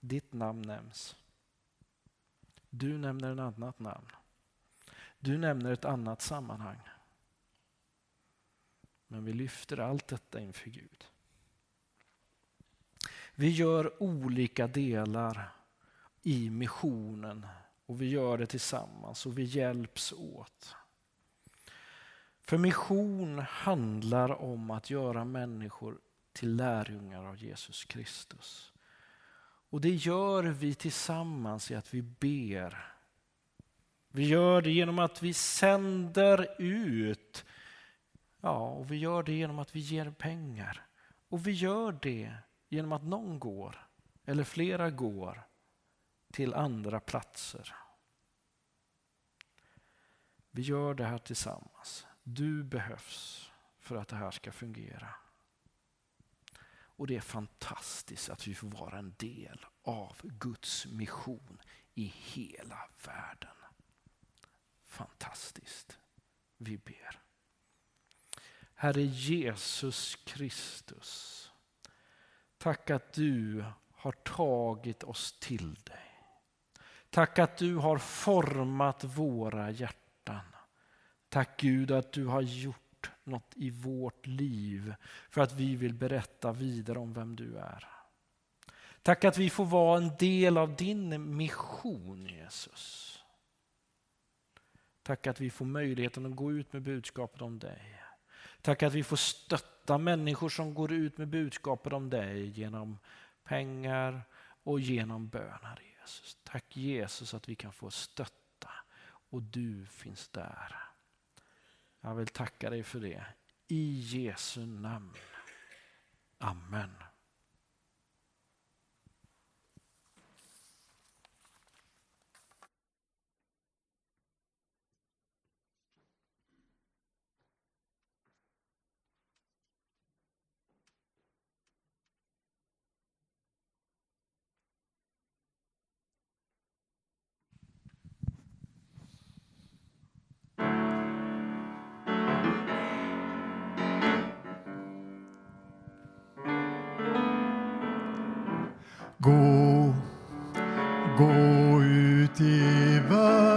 Ditt 0.00 0.32
namn 0.32 0.62
nämns. 0.62 1.16
Du 2.70 2.98
nämner 2.98 3.32
ett 3.32 3.38
annat 3.38 3.78
namn. 3.78 4.08
Du 5.18 5.38
nämner 5.38 5.72
ett 5.72 5.84
annat 5.84 6.22
sammanhang. 6.22 6.80
Men 9.06 9.24
vi 9.24 9.32
lyfter 9.32 9.80
allt 9.80 10.06
detta 10.06 10.40
inför 10.40 10.70
Gud. 10.70 11.04
Vi 13.34 13.50
gör 13.50 14.02
olika 14.02 14.66
delar 14.66 15.52
i 16.22 16.50
missionen 16.50 17.46
och 17.86 18.02
vi 18.02 18.08
gör 18.08 18.38
det 18.38 18.46
tillsammans 18.46 19.26
och 19.26 19.38
vi 19.38 19.42
hjälps 19.42 20.12
åt. 20.12 20.76
För 22.42 22.58
mission 22.58 23.38
handlar 23.38 24.42
om 24.42 24.70
att 24.70 24.90
göra 24.90 25.24
människor 25.24 25.98
till 26.32 26.56
lärjungar 26.56 27.24
av 27.24 27.36
Jesus 27.36 27.84
Kristus. 27.84 28.72
Och 29.70 29.80
det 29.80 29.94
gör 29.94 30.42
vi 30.42 30.74
tillsammans 30.74 31.70
i 31.70 31.74
att 31.74 31.94
vi 31.94 32.02
ber. 32.02 32.94
Vi 34.08 34.28
gör 34.28 34.62
det 34.62 34.70
genom 34.70 34.98
att 34.98 35.22
vi 35.22 35.34
sänder 35.34 36.62
ut. 36.62 37.44
Ja, 38.40 38.68
och 38.68 38.90
vi 38.90 38.96
gör 38.96 39.22
det 39.22 39.32
genom 39.32 39.58
att 39.58 39.76
vi 39.76 39.80
ger 39.80 40.10
pengar. 40.10 40.86
Och 41.28 41.46
vi 41.46 41.52
gör 41.52 41.98
det 42.02 42.34
genom 42.68 42.92
att 42.92 43.04
någon 43.04 43.38
går, 43.38 43.88
eller 44.24 44.44
flera 44.44 44.90
går, 44.90 45.46
till 46.34 46.54
andra 46.54 47.00
platser. 47.00 47.74
Vi 50.50 50.62
gör 50.62 50.94
det 50.94 51.04
här 51.04 51.18
tillsammans. 51.18 52.06
Du 52.22 52.64
behövs 52.64 53.50
för 53.78 53.96
att 53.96 54.08
det 54.08 54.16
här 54.16 54.30
ska 54.30 54.52
fungera. 54.52 55.14
Och 56.72 57.06
det 57.06 57.16
är 57.16 57.20
fantastiskt 57.20 58.30
att 58.30 58.46
vi 58.46 58.54
får 58.54 58.68
vara 58.68 58.98
en 58.98 59.14
del 59.18 59.66
av 59.82 60.16
Guds 60.22 60.86
mission 60.86 61.60
i 61.94 62.04
hela 62.04 62.88
världen. 63.06 63.56
Fantastiskt. 64.86 65.98
Vi 66.56 66.78
ber. 66.78 67.20
Herre 68.74 69.02
Jesus 69.02 70.16
Kristus. 70.16 71.50
Tack 72.58 72.90
att 72.90 73.12
du 73.12 73.64
har 73.92 74.12
tagit 74.12 75.02
oss 75.02 75.38
till 75.40 75.74
dig. 75.74 76.03
Tack 77.14 77.38
att 77.38 77.56
du 77.56 77.76
har 77.76 77.98
format 77.98 79.04
våra 79.04 79.70
hjärtan. 79.70 80.40
Tack 81.28 81.60
Gud 81.60 81.90
att 81.90 82.12
du 82.12 82.26
har 82.26 82.40
gjort 82.40 83.10
något 83.24 83.52
i 83.56 83.70
vårt 83.70 84.26
liv 84.26 84.94
för 85.30 85.40
att 85.40 85.52
vi 85.52 85.76
vill 85.76 85.94
berätta 85.94 86.52
vidare 86.52 86.98
om 86.98 87.12
vem 87.12 87.36
du 87.36 87.56
är. 87.56 87.88
Tack 89.02 89.24
att 89.24 89.38
vi 89.38 89.50
får 89.50 89.64
vara 89.64 89.98
en 89.98 90.16
del 90.18 90.58
av 90.58 90.76
din 90.76 91.36
mission 91.36 92.26
Jesus. 92.26 93.18
Tack 95.02 95.26
att 95.26 95.40
vi 95.40 95.50
får 95.50 95.64
möjligheten 95.64 96.26
att 96.26 96.36
gå 96.36 96.52
ut 96.52 96.72
med 96.72 96.82
budskapet 96.82 97.42
om 97.42 97.58
dig. 97.58 98.02
Tack 98.62 98.82
att 98.82 98.94
vi 98.94 99.04
får 99.04 99.16
stötta 99.16 99.98
människor 99.98 100.48
som 100.48 100.74
går 100.74 100.92
ut 100.92 101.18
med 101.18 101.28
budskapet 101.28 101.92
om 101.92 102.10
dig 102.10 102.60
genom 102.60 102.98
pengar 103.44 104.22
och 104.62 104.80
genom 104.80 105.28
böner. 105.28 105.93
Jesus. 106.04 106.36
Tack 106.44 106.76
Jesus 106.76 107.34
att 107.34 107.48
vi 107.48 107.54
kan 107.54 107.72
få 107.72 107.90
stötta 107.90 108.70
och 109.30 109.42
du 109.42 109.86
finns 109.86 110.28
där. 110.28 110.76
Jag 112.00 112.14
vill 112.14 112.28
tacka 112.28 112.70
dig 112.70 112.82
för 112.82 113.00
det. 113.00 113.26
I 113.68 114.00
Jesu 114.00 114.66
namn. 114.66 115.14
Amen. 116.38 116.94
Gå, 149.24 149.94
gå 151.18 151.82
ut 151.82 152.40
i 152.40 153.00
världen. 153.08 153.53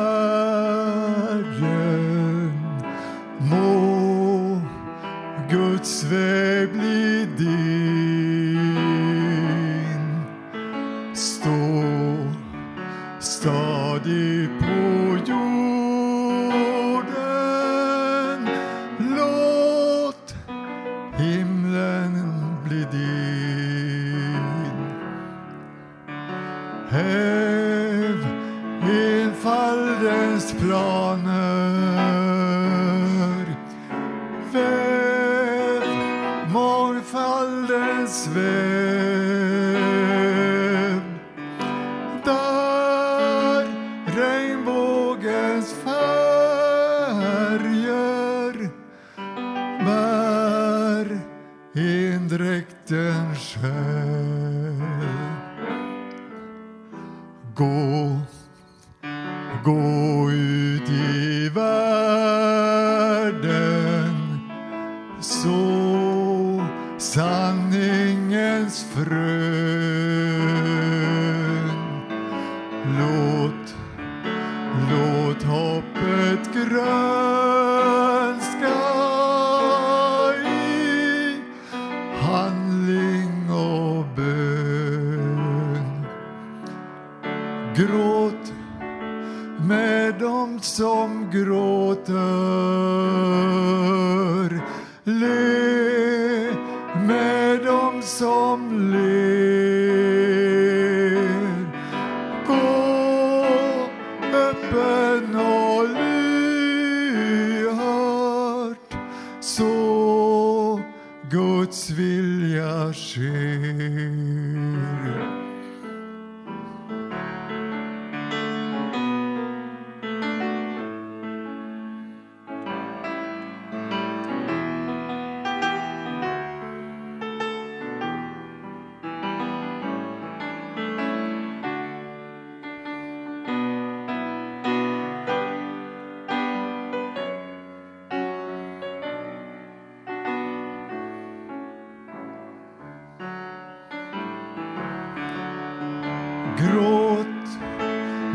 Gråt 146.58 147.48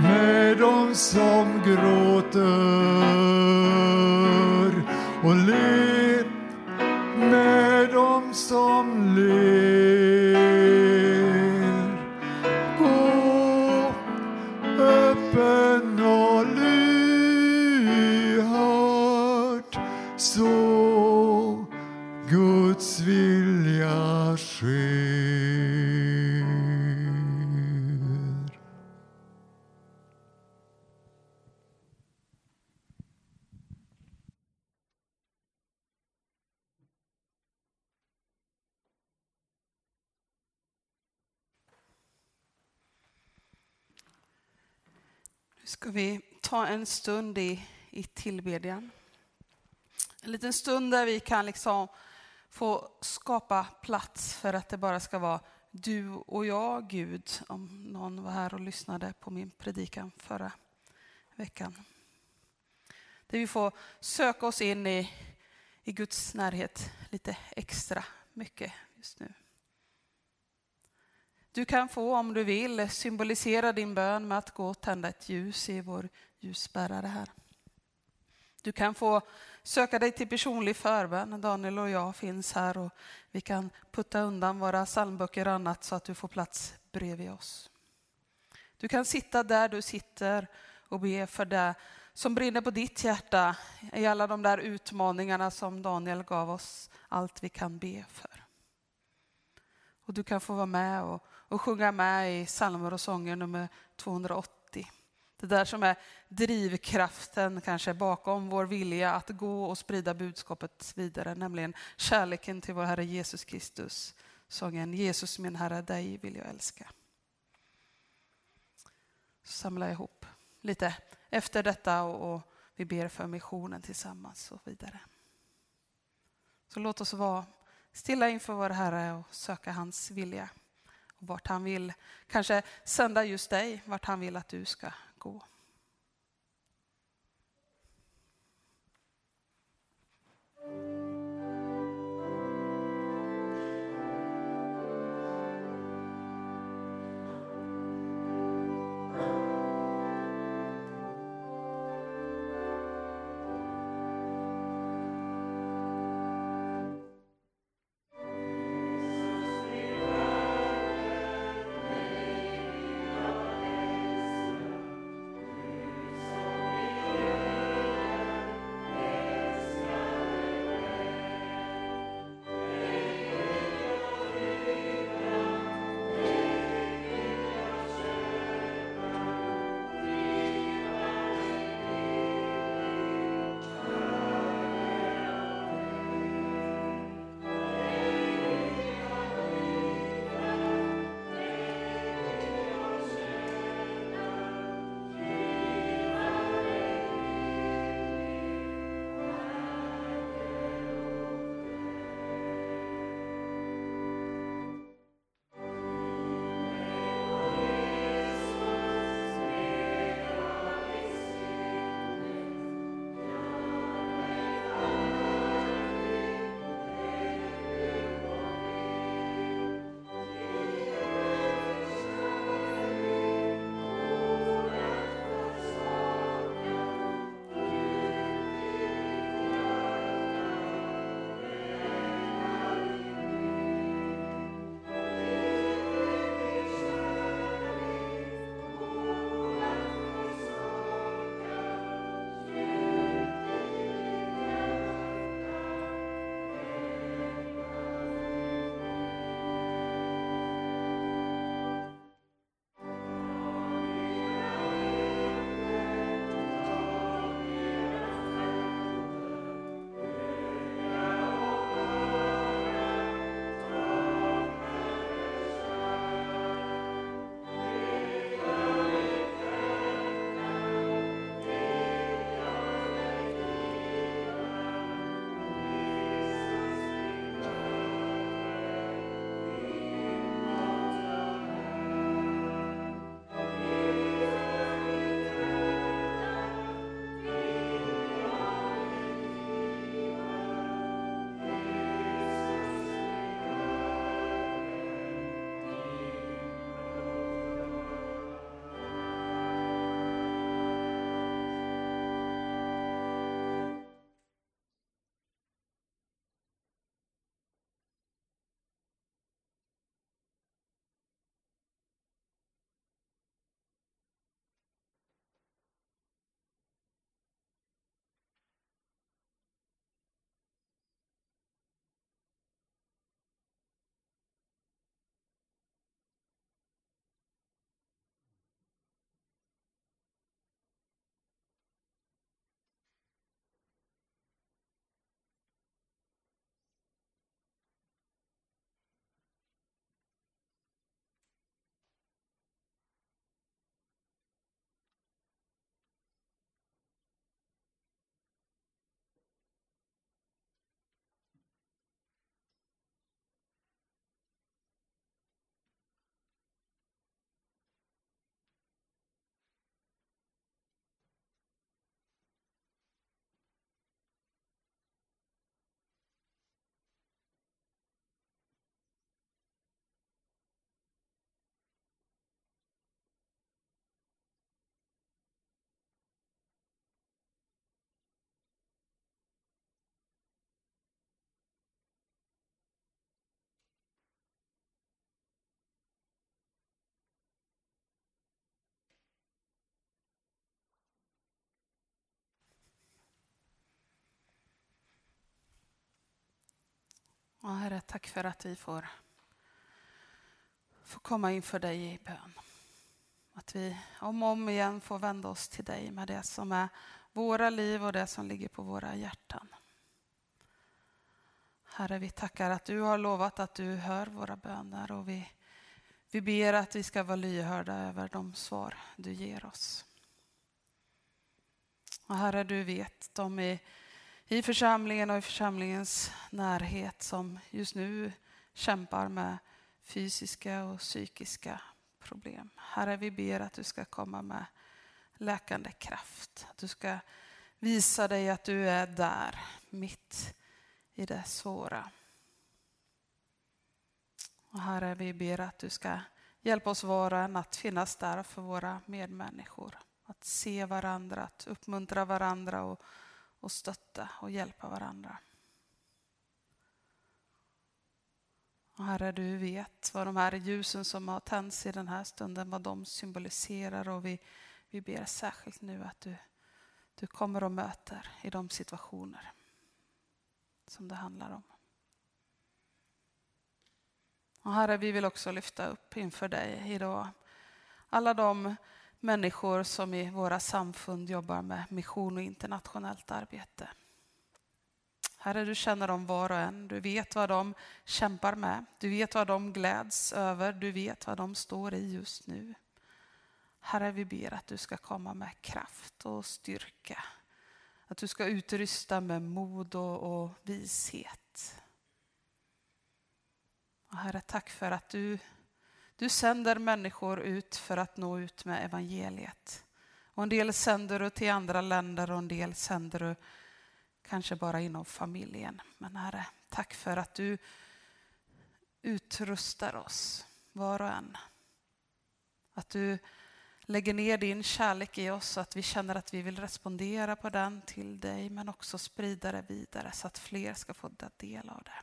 med 0.03 0.59
dem 0.59 0.95
som 0.95 1.63
gråter. 1.65 3.22
Ta 46.53 46.67
en 46.67 46.87
stund 46.87 47.39
i, 47.39 47.65
i 47.91 48.05
tillbedjan. 48.05 48.91
En 50.23 50.33
liten 50.33 50.53
stund 50.53 50.93
där 50.93 51.07
vi 51.07 51.21
kan 51.21 51.47
liksom 51.47 51.89
få 52.51 52.91
skapa 53.01 53.65
plats 53.83 54.35
för 54.35 54.55
att 54.55 54.69
det 54.69 54.77
bara 54.77 55.01
ska 55.01 55.19
vara 55.19 55.41
du 55.71 56.09
och 56.09 56.47
jag, 56.47 56.89
Gud, 56.89 57.31
om 57.49 57.85
någon 57.93 58.23
var 58.23 58.31
här 58.31 58.55
och 58.55 58.61
lyssnade 58.61 59.13
på 59.21 59.31
min 59.31 59.51
predikan 59.51 60.13
förra 60.17 60.53
veckan. 61.35 61.75
Där 63.27 63.39
vi 63.39 63.47
får 63.47 63.73
söka 64.01 64.47
oss 64.47 64.61
in 64.61 64.87
i, 64.87 65.11
i 65.85 65.93
Guds 65.93 66.35
närhet 66.35 66.91
lite 67.11 67.37
extra 67.51 68.05
mycket 68.33 68.73
just 68.95 69.21
nu. 69.21 69.33
Du 71.53 71.65
kan 71.65 71.89
få, 71.89 72.17
om 72.17 72.35
du 72.35 72.45
vill, 72.45 72.91
symbolisera 72.91 73.73
din 73.73 73.95
bön 73.95 74.29
med 74.29 74.39
att 74.39 74.51
gå 74.51 74.67
och 74.69 74.81
tända 74.81 75.09
ett 75.09 75.29
ljus 75.29 75.69
i 75.69 75.81
vår 75.81 76.09
ljusbärare 76.43 77.07
här. 77.07 77.29
Du 78.63 78.73
kan 78.73 78.95
få 78.95 79.21
söka 79.63 79.99
dig 79.99 80.13
till 80.13 80.29
personlig 80.29 80.77
förbön. 80.77 81.41
Daniel 81.41 81.79
och 81.79 81.91
jag 81.91 82.17
finns 82.17 82.53
här 82.53 82.79
och 82.79 82.93
vi 83.31 83.41
kan 83.41 83.71
putta 83.91 84.21
undan 84.21 84.59
våra 84.59 84.87
psalmböcker 84.87 85.49
och 85.49 85.55
annat 85.55 85.85
så 85.85 85.95
att 85.95 86.05
du 86.05 86.15
får 86.15 86.29
plats 86.29 86.75
bredvid 86.93 87.31
oss. 87.31 87.71
Du 88.77 88.89
kan 88.89 89.05
sitta 89.05 89.43
där 89.43 89.69
du 89.69 89.83
sitter 89.83 90.47
och 90.89 91.01
be 91.01 91.27
för 91.27 91.45
det 91.45 91.75
som 92.15 92.35
brinner 92.35 92.61
på 92.61 92.71
ditt 92.71 93.05
hjärta 93.05 93.57
i 93.93 94.07
alla 94.07 94.27
de 94.27 94.43
där 94.43 94.59
utmaningarna 94.59 95.51
som 95.51 95.83
Daniel 95.83 96.23
gav 96.23 96.51
oss 96.51 96.91
allt 97.09 97.43
vi 97.43 97.49
kan 97.49 97.79
be 97.79 98.05
för. 98.09 98.45
Och 100.07 100.15
du 100.15 100.23
kan 100.23 100.41
få 100.41 100.55
vara 100.55 100.67
med 100.67 101.03
och, 101.03 101.25
och 101.27 101.61
sjunga 101.61 101.93
med 101.93 102.43
i 102.43 102.47
psalmer 102.47 102.93
och 102.93 103.01
sånger 103.01 103.37
nummer 103.37 103.69
208 103.97 104.62
det 105.43 105.49
där 105.49 105.65
som 105.65 105.83
är 105.83 105.97
drivkraften 106.29 107.61
kanske 107.61 107.95
bakom 107.95 108.49
vår 108.49 108.65
vilja 108.65 109.15
att 109.15 109.31
gå 109.31 109.65
och 109.65 109.79
sprida 109.79 110.15
budskapet 110.15 110.93
vidare, 110.97 111.35
nämligen 111.35 111.75
kärleken 111.97 112.61
till 112.61 112.75
vår 112.75 112.85
Herre 112.85 113.05
Jesus 113.05 113.45
Kristus. 113.45 114.15
Sången 114.49 114.95
Jesus 114.95 115.39
min 115.39 115.57
Herre, 115.57 115.83
dig 115.83 116.17
vill 116.17 116.37
jag 116.37 116.47
älska. 116.47 116.91
Så 119.43 119.53
samla 119.53 119.91
ihop 119.91 120.27
lite 120.61 120.97
efter 121.31 121.63
detta 121.63 122.03
och, 122.03 122.35
och 122.35 122.43
vi 122.77 122.85
ber 122.85 123.09
för 123.09 123.27
missionen 123.27 123.83
tillsammans 123.83 124.53
och 124.53 124.61
vidare. 124.65 125.01
Så 126.69 126.81
låt 126.81 127.01
oss 127.01 127.13
vara 127.13 127.45
stilla 127.93 128.29
inför 128.29 128.53
vår 128.53 128.71
Herre 128.71 129.13
och 129.13 129.35
söka 129.35 129.73
hans 129.73 130.11
vilja. 130.11 130.49
Och 131.09 131.27
vart 131.27 131.47
han 131.47 131.65
vill 131.65 131.93
kanske 132.27 132.63
sända 132.85 133.25
just 133.25 133.51
dig, 133.51 133.83
vart 133.87 134.05
han 134.05 134.21
vill 134.21 134.37
att 134.37 134.49
du 134.49 134.65
ska 134.65 134.91
gå. 135.23 135.52
Ja, 397.45 397.49
Herre, 397.49 397.81
tack 397.81 398.07
för 398.07 398.25
att 398.25 398.47
vi 398.47 398.57
får, 398.57 398.89
får 400.85 401.01
komma 401.01 401.33
inför 401.33 401.59
dig 401.59 401.95
i 401.95 401.99
bön. 401.99 402.33
Att 403.35 403.55
vi 403.55 403.79
om 404.01 404.23
och 404.23 404.29
om 404.29 404.49
igen 404.49 404.81
får 404.81 404.99
vända 404.99 405.29
oss 405.29 405.49
till 405.49 405.65
dig 405.65 405.91
med 405.91 406.09
det 406.09 406.23
som 406.23 406.53
är 406.53 406.69
våra 407.13 407.51
liv 407.51 407.85
och 407.85 407.93
det 407.93 408.07
som 408.07 408.27
ligger 408.27 408.49
på 408.49 408.63
våra 408.63 408.95
hjärtan. 408.95 409.49
Herre, 411.65 411.99
vi 411.99 412.11
tackar 412.11 412.51
att 412.51 412.65
du 412.65 412.81
har 412.81 412.99
lovat 412.99 413.39
att 413.39 413.55
du 413.55 413.75
hör 413.75 414.07
våra 414.07 414.37
böner 414.37 414.93
och 414.93 415.09
vi, 415.09 415.29
vi 416.11 416.21
ber 416.21 416.53
att 416.53 416.77
vi 416.77 416.83
ska 416.83 417.03
vara 417.03 417.17
lyhörda 417.17 417.75
över 417.75 418.09
de 418.09 418.35
svar 418.35 418.79
du 418.97 419.13
ger 419.13 419.47
oss. 419.47 419.85
Och 422.07 422.17
Herre, 422.17 422.45
du 422.45 422.65
vet 422.65 423.11
de 423.15 423.41
i, 423.41 423.61
i 424.33 424.43
församlingen 424.43 425.11
och 425.11 425.19
i 425.19 425.21
församlingens 425.21 426.11
närhet 426.31 427.03
som 427.03 427.39
just 427.51 427.75
nu 427.75 428.13
kämpar 428.53 429.09
med 429.09 429.39
fysiska 429.85 430.65
och 430.65 430.79
psykiska 430.79 431.61
problem. 431.99 432.51
Herre, 432.57 432.97
vi 432.97 433.11
ber 433.11 433.41
att 433.41 433.53
du 433.53 433.65
ska 433.65 433.85
komma 433.85 434.23
med 434.23 434.45
läkande 435.15 435.73
kraft. 435.73 436.47
Att 436.51 436.59
du 436.59 436.69
ska 436.69 436.99
visa 437.59 438.09
dig 438.09 438.31
att 438.31 438.45
du 438.45 438.69
är 438.69 438.87
där, 438.87 439.41
mitt 439.71 440.35
i 440.95 441.07
det 441.07 441.23
svåra. 441.27 441.91
Och 444.51 444.61
Herre, 444.61 444.95
vi 444.95 445.15
ber 445.15 445.41
att 445.41 445.59
du 445.59 445.71
ska 445.71 445.99
hjälpa 446.41 446.71
oss 446.71 446.85
var 446.85 447.13
och 447.13 447.19
en 447.19 447.37
att 447.37 447.57
finnas 447.57 447.97
där 447.97 448.23
för 448.23 448.43
våra 448.43 448.81
medmänniskor. 448.87 449.79
Att 450.05 450.25
se 450.25 450.65
varandra, 450.65 451.23
att 451.23 451.47
uppmuntra 451.47 452.05
varandra 452.05 452.63
och, 452.63 452.83
och 453.43 453.53
stötta 453.53 454.09
och 454.21 454.31
hjälpa 454.31 454.69
varandra. 454.69 455.19
Och 458.77 458.85
Herre, 458.85 459.13
du 459.13 459.37
vet 459.37 459.95
vad 459.95 460.07
de 460.07 460.17
här 460.17 460.33
ljusen 460.33 460.85
som 460.85 461.09
har 461.09 461.21
tänts 461.21 461.67
i 461.67 461.73
den 461.73 461.89
här 461.89 462.05
stunden, 462.05 462.51
vad 462.51 462.63
de 462.63 462.85
symboliserar 462.85 463.89
och 463.89 464.05
vi, 464.05 464.19
vi 464.71 464.81
ber 464.81 465.05
särskilt 465.05 465.61
nu 465.61 465.85
att 465.85 466.01
du, 466.01 466.17
du 466.95 467.07
kommer 467.07 467.45
och 467.45 467.53
möter 467.53 468.09
i 468.23 468.31
de 468.31 468.51
situationer 468.51 469.33
som 470.67 470.89
det 470.89 470.95
handlar 470.95 471.31
om. 471.31 471.43
Och 474.43 474.53
Herre, 474.53 474.77
vi 474.77 474.93
vill 474.93 475.05
också 475.05 475.33
lyfta 475.33 475.67
upp 475.67 475.97
inför 475.97 476.29
dig 476.29 476.73
idag 476.73 477.09
alla 477.91 478.15
de 478.15 478.57
människor 479.03 479.63
som 479.63 479.95
i 479.95 480.11
våra 480.11 480.41
samfund 480.41 481.11
jobbar 481.11 481.43
med 481.43 481.65
mission 481.69 482.17
och 482.17 482.23
internationellt 482.23 483.11
arbete. 483.11 483.69
Herre, 485.19 485.45
du 485.45 485.55
känner 485.55 485.89
dem 485.89 486.07
var 486.07 486.33
och 486.33 486.39
en. 486.39 486.69
Du 486.69 486.81
vet 486.81 487.15
vad 487.15 487.29
de 487.29 487.55
kämpar 487.85 488.35
med. 488.35 488.65
Du 488.79 488.91
vet 488.91 489.15
vad 489.15 489.27
de 489.27 489.53
gläds 489.53 490.13
över. 490.13 490.53
Du 490.53 490.73
vet 490.73 491.07
vad 491.07 491.17
de 491.17 491.35
står 491.35 491.75
i 491.75 491.93
just 491.93 492.27
nu. 492.27 492.55
Herre, 493.61 493.91
vi 493.91 494.05
ber 494.05 494.35
att 494.35 494.47
du 494.47 494.57
ska 494.57 494.77
komma 494.77 495.15
med 495.15 495.41
kraft 495.41 496.07
och 496.07 496.27
styrka. 496.27 497.05
Att 497.89 497.99
du 497.99 498.09
ska 498.09 498.27
utrusta 498.27 499.01
med 499.01 499.23
mod 499.23 499.75
och, 499.75 500.23
och 500.23 500.31
vishet. 500.43 501.63
Och 503.89 503.97
herre, 503.97 504.21
tack 504.21 504.51
för 504.51 504.71
att 504.71 504.89
du, 504.89 505.19
du 506.03 506.09
sänder 506.09 506.59
människor 506.59 507.21
ut 507.21 507.57
för 507.57 507.77
att 507.77 507.97
nå 507.97 508.19
ut 508.19 508.45
med 508.45 508.65
evangeliet. 508.65 509.65
Och 510.05 510.23
en 510.23 510.29
del 510.29 510.53
sänder 510.53 510.99
du 510.99 511.11
till 511.11 511.31
andra 511.31 511.61
länder 511.61 512.11
och 512.11 512.19
en 512.19 512.29
del 512.29 512.55
sänder 512.55 512.99
du 512.99 513.15
kanske 514.09 514.37
bara 514.37 514.61
inom 514.61 514.85
familjen. 514.85 515.63
Men 515.79 515.97
Herre, 515.97 516.27
tack 516.49 516.75
för 516.75 516.97
att 516.97 517.15
du 517.15 517.39
utrustar 518.83 519.75
oss, 519.75 520.27
var 520.53 520.83
och 520.83 520.89
en. 520.89 521.17
Att 522.55 522.71
du 522.71 522.99
lägger 523.61 523.95
ner 523.95 524.19
din 524.19 524.43
kärlek 524.43 524.99
i 524.99 525.11
oss 525.11 525.29
så 525.29 525.41
att 525.41 525.57
vi 525.57 525.63
känner 525.63 525.95
att 525.95 526.15
vi 526.15 526.23
vill 526.23 526.39
respondera 526.39 527.17
på 527.17 527.31
den 527.31 527.63
till 527.63 528.01
dig 528.01 528.31
men 528.31 528.49
också 528.49 528.79
sprida 528.79 529.33
det 529.33 529.45
vidare 529.49 529.93
så 529.93 530.07
att 530.07 530.19
fler 530.19 530.55
ska 530.55 530.75
få 530.75 530.89
ta 530.89 531.11
del 531.17 531.49
av 531.49 531.63
det. 531.63 531.83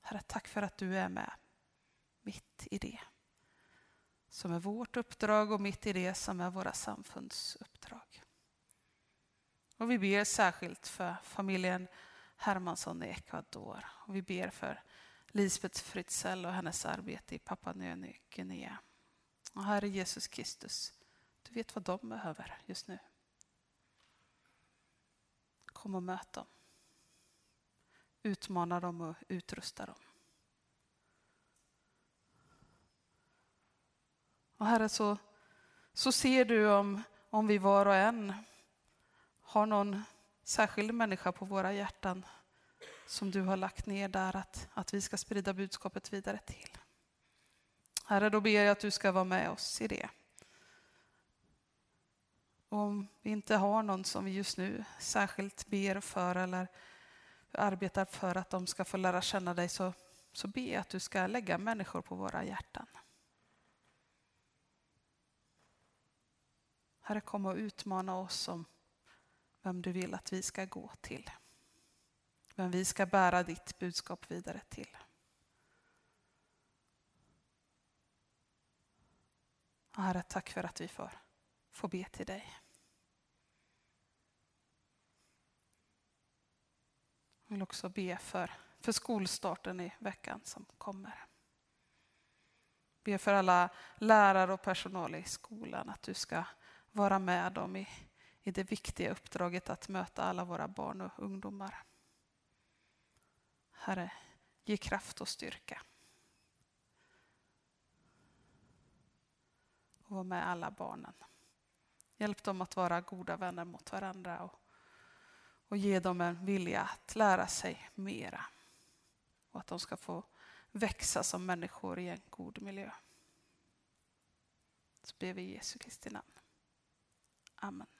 Herre, 0.00 0.20
tack 0.26 0.48
för 0.48 0.62
att 0.62 0.76
du 0.76 0.96
är 0.96 1.08
med 1.08 1.30
mitt 2.24 2.66
i 2.70 2.78
det 2.78 3.00
som 4.34 4.52
är 4.52 4.60
vårt 4.60 4.96
uppdrag 4.96 5.52
och 5.52 5.60
mitt 5.60 5.86
i 5.86 5.92
det 5.92 6.14
som 6.14 6.40
är 6.40 6.50
våra 6.50 6.72
samfunds 6.72 7.56
uppdrag. 7.56 8.22
Och 9.76 9.90
vi 9.90 9.98
ber 9.98 10.24
särskilt 10.24 10.86
för 10.86 11.16
familjen 11.22 11.88
Hermansson 12.36 13.02
i 13.02 13.06
Ecuador. 13.06 13.84
Och 14.06 14.16
vi 14.16 14.22
ber 14.22 14.50
för 14.50 14.82
Lisbeth 15.26 15.82
Fritzell 15.82 16.46
och 16.46 16.52
hennes 16.52 16.86
arbete 16.86 17.34
i 17.34 17.38
Papua 17.38 17.72
Nya 17.72 18.14
Guinea. 18.30 18.78
Och 19.52 19.64
Herre 19.64 19.88
Jesus 19.88 20.28
Kristus, 20.28 20.92
du 21.42 21.54
vet 21.54 21.74
vad 21.74 21.84
de 21.84 22.08
behöver 22.08 22.58
just 22.66 22.88
nu. 22.88 22.98
Kom 25.66 25.94
och 25.94 26.02
möt 26.02 26.32
dem. 26.32 26.46
Utmana 28.22 28.80
dem 28.80 29.00
och 29.00 29.16
utrusta 29.28 29.86
dem. 29.86 30.13
Och 34.64 34.70
Herre, 34.70 34.88
så, 34.88 35.18
så 35.92 36.12
ser 36.12 36.44
du 36.44 36.70
om, 36.70 37.02
om 37.30 37.46
vi 37.46 37.58
var 37.58 37.86
och 37.86 37.94
en 37.94 38.32
har 39.42 39.66
någon 39.66 40.02
särskild 40.44 40.94
människa 40.94 41.32
på 41.32 41.44
våra 41.44 41.72
hjärtan 41.72 42.26
som 43.06 43.30
du 43.30 43.40
har 43.40 43.56
lagt 43.56 43.86
ner 43.86 44.08
där 44.08 44.36
att, 44.36 44.68
att 44.74 44.94
vi 44.94 45.00
ska 45.00 45.16
sprida 45.16 45.52
budskapet 45.52 46.12
vidare 46.12 46.38
till. 46.38 46.78
Herre, 48.04 48.30
då 48.30 48.40
ber 48.40 48.50
jag 48.50 48.68
att 48.68 48.80
du 48.80 48.90
ska 48.90 49.12
vara 49.12 49.24
med 49.24 49.50
oss 49.50 49.80
i 49.80 49.88
det. 49.88 50.08
Om 52.68 53.08
vi 53.22 53.30
inte 53.30 53.56
har 53.56 53.82
någon 53.82 54.04
som 54.04 54.24
vi 54.24 54.30
just 54.30 54.58
nu 54.58 54.84
särskilt 54.98 55.66
ber 55.66 56.00
för 56.00 56.36
eller 56.36 56.68
arbetar 57.52 58.04
för 58.04 58.36
att 58.36 58.50
de 58.50 58.66
ska 58.66 58.84
få 58.84 58.96
lära 58.96 59.22
känna 59.22 59.54
dig 59.54 59.68
så, 59.68 59.92
så 60.32 60.48
be 60.48 60.80
att 60.80 60.88
du 60.88 61.00
ska 61.00 61.26
lägga 61.26 61.58
människor 61.58 62.02
på 62.02 62.14
våra 62.14 62.44
hjärtan. 62.44 62.86
Herre, 67.06 67.20
kom 67.20 67.46
och 67.46 67.54
utmana 67.54 68.16
oss 68.16 68.48
om 68.48 68.64
vem 69.62 69.82
du 69.82 69.92
vill 69.92 70.14
att 70.14 70.32
vi 70.32 70.42
ska 70.42 70.64
gå 70.64 70.92
till. 71.00 71.30
Vem 72.54 72.70
vi 72.70 72.84
ska 72.84 73.06
bära 73.06 73.42
ditt 73.42 73.78
budskap 73.78 74.30
vidare 74.30 74.60
till. 74.68 74.96
Herre, 79.90 80.22
tack 80.22 80.50
för 80.50 80.64
att 80.64 80.80
vi 80.80 80.88
får, 80.88 81.10
får 81.70 81.88
be 81.88 82.04
till 82.04 82.26
dig. 82.26 82.60
Jag 87.44 87.54
vill 87.54 87.62
också 87.62 87.88
be 87.88 88.16
för, 88.16 88.50
för 88.80 88.92
skolstarten 88.92 89.80
i 89.80 89.92
veckan 89.98 90.40
som 90.44 90.66
kommer. 90.78 91.26
Be 93.02 93.18
för 93.18 93.34
alla 93.34 93.70
lärare 93.96 94.52
och 94.52 94.62
personal 94.62 95.14
i 95.14 95.24
skolan 95.24 95.88
att 95.90 96.02
du 96.02 96.14
ska 96.14 96.44
vara 96.94 97.18
med 97.18 97.52
dem 97.52 97.76
i, 97.76 97.88
i 98.42 98.50
det 98.50 98.62
viktiga 98.62 99.10
uppdraget 99.10 99.70
att 99.70 99.88
möta 99.88 100.22
alla 100.22 100.44
våra 100.44 100.68
barn 100.68 101.00
och 101.00 101.10
ungdomar. 101.16 101.84
Herre, 103.70 104.12
ge 104.64 104.76
kraft 104.76 105.20
och 105.20 105.28
styrka. 105.28 105.82
Och 110.02 110.16
var 110.16 110.24
med 110.24 110.48
alla 110.48 110.70
barnen. 110.70 111.14
Hjälp 112.16 112.42
dem 112.42 112.60
att 112.60 112.76
vara 112.76 113.00
goda 113.00 113.36
vänner 113.36 113.64
mot 113.64 113.92
varandra 113.92 114.42
och, 114.42 114.60
och 115.68 115.76
ge 115.76 116.00
dem 116.00 116.20
en 116.20 116.46
vilja 116.46 116.82
att 116.82 117.16
lära 117.16 117.46
sig 117.46 117.90
mera. 117.94 118.44
Och 119.50 119.60
att 119.60 119.66
de 119.66 119.80
ska 119.80 119.96
få 119.96 120.24
växa 120.70 121.22
som 121.22 121.46
människor 121.46 121.98
i 121.98 122.08
en 122.08 122.22
god 122.30 122.62
miljö. 122.62 122.90
Så 125.02 125.14
ber 125.18 125.32
vi 125.32 125.42
i 125.42 125.54
Jesu 125.54 125.78
Kristi 125.78 126.10
namn. 126.10 126.34
Amen. 127.64 127.93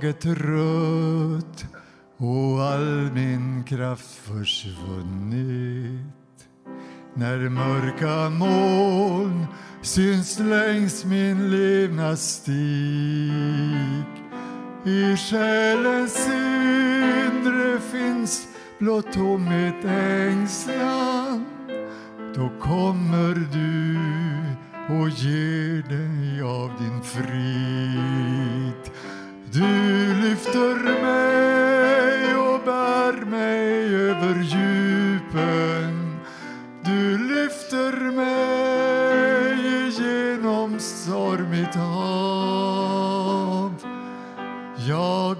Jag 0.00 0.10
är 0.10 0.12
trött 0.12 1.66
och 2.16 2.62
all 2.62 3.12
min 3.12 3.64
kraft 3.64 4.14
försvunnit. 4.14 6.04
När 7.14 7.48
mörka 7.48 8.30
moln 8.30 9.46
syns 9.82 10.38
längs 10.38 11.04
min 11.04 11.50
levnadsstig. 11.50 12.54
I 14.84 15.16
själens 15.16 16.28
inre 16.28 17.80
finns 17.80 18.48
blott 18.78 19.12
tomhet 19.12 19.84
ängslan. 19.84 21.44
Då 22.34 22.50
kommer 22.60 23.34
du 23.52 23.98
och 24.94 25.08
ger 25.08 25.82
dig 25.88 26.42
av 26.42 26.70
din 26.78 27.02
frid. 27.02 27.47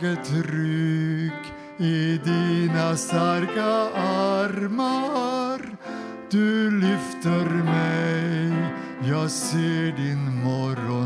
Är 0.09 0.17
trygg 0.17 1.43
i 1.79 2.21
dina 2.25 2.97
starka 2.97 3.65
armar. 4.45 5.77
Du 6.31 6.71
lyfter 6.81 7.45
mig, 7.65 8.53
jag 9.11 9.31
ser 9.31 9.97
din 9.97 10.45
morgon 10.45 10.98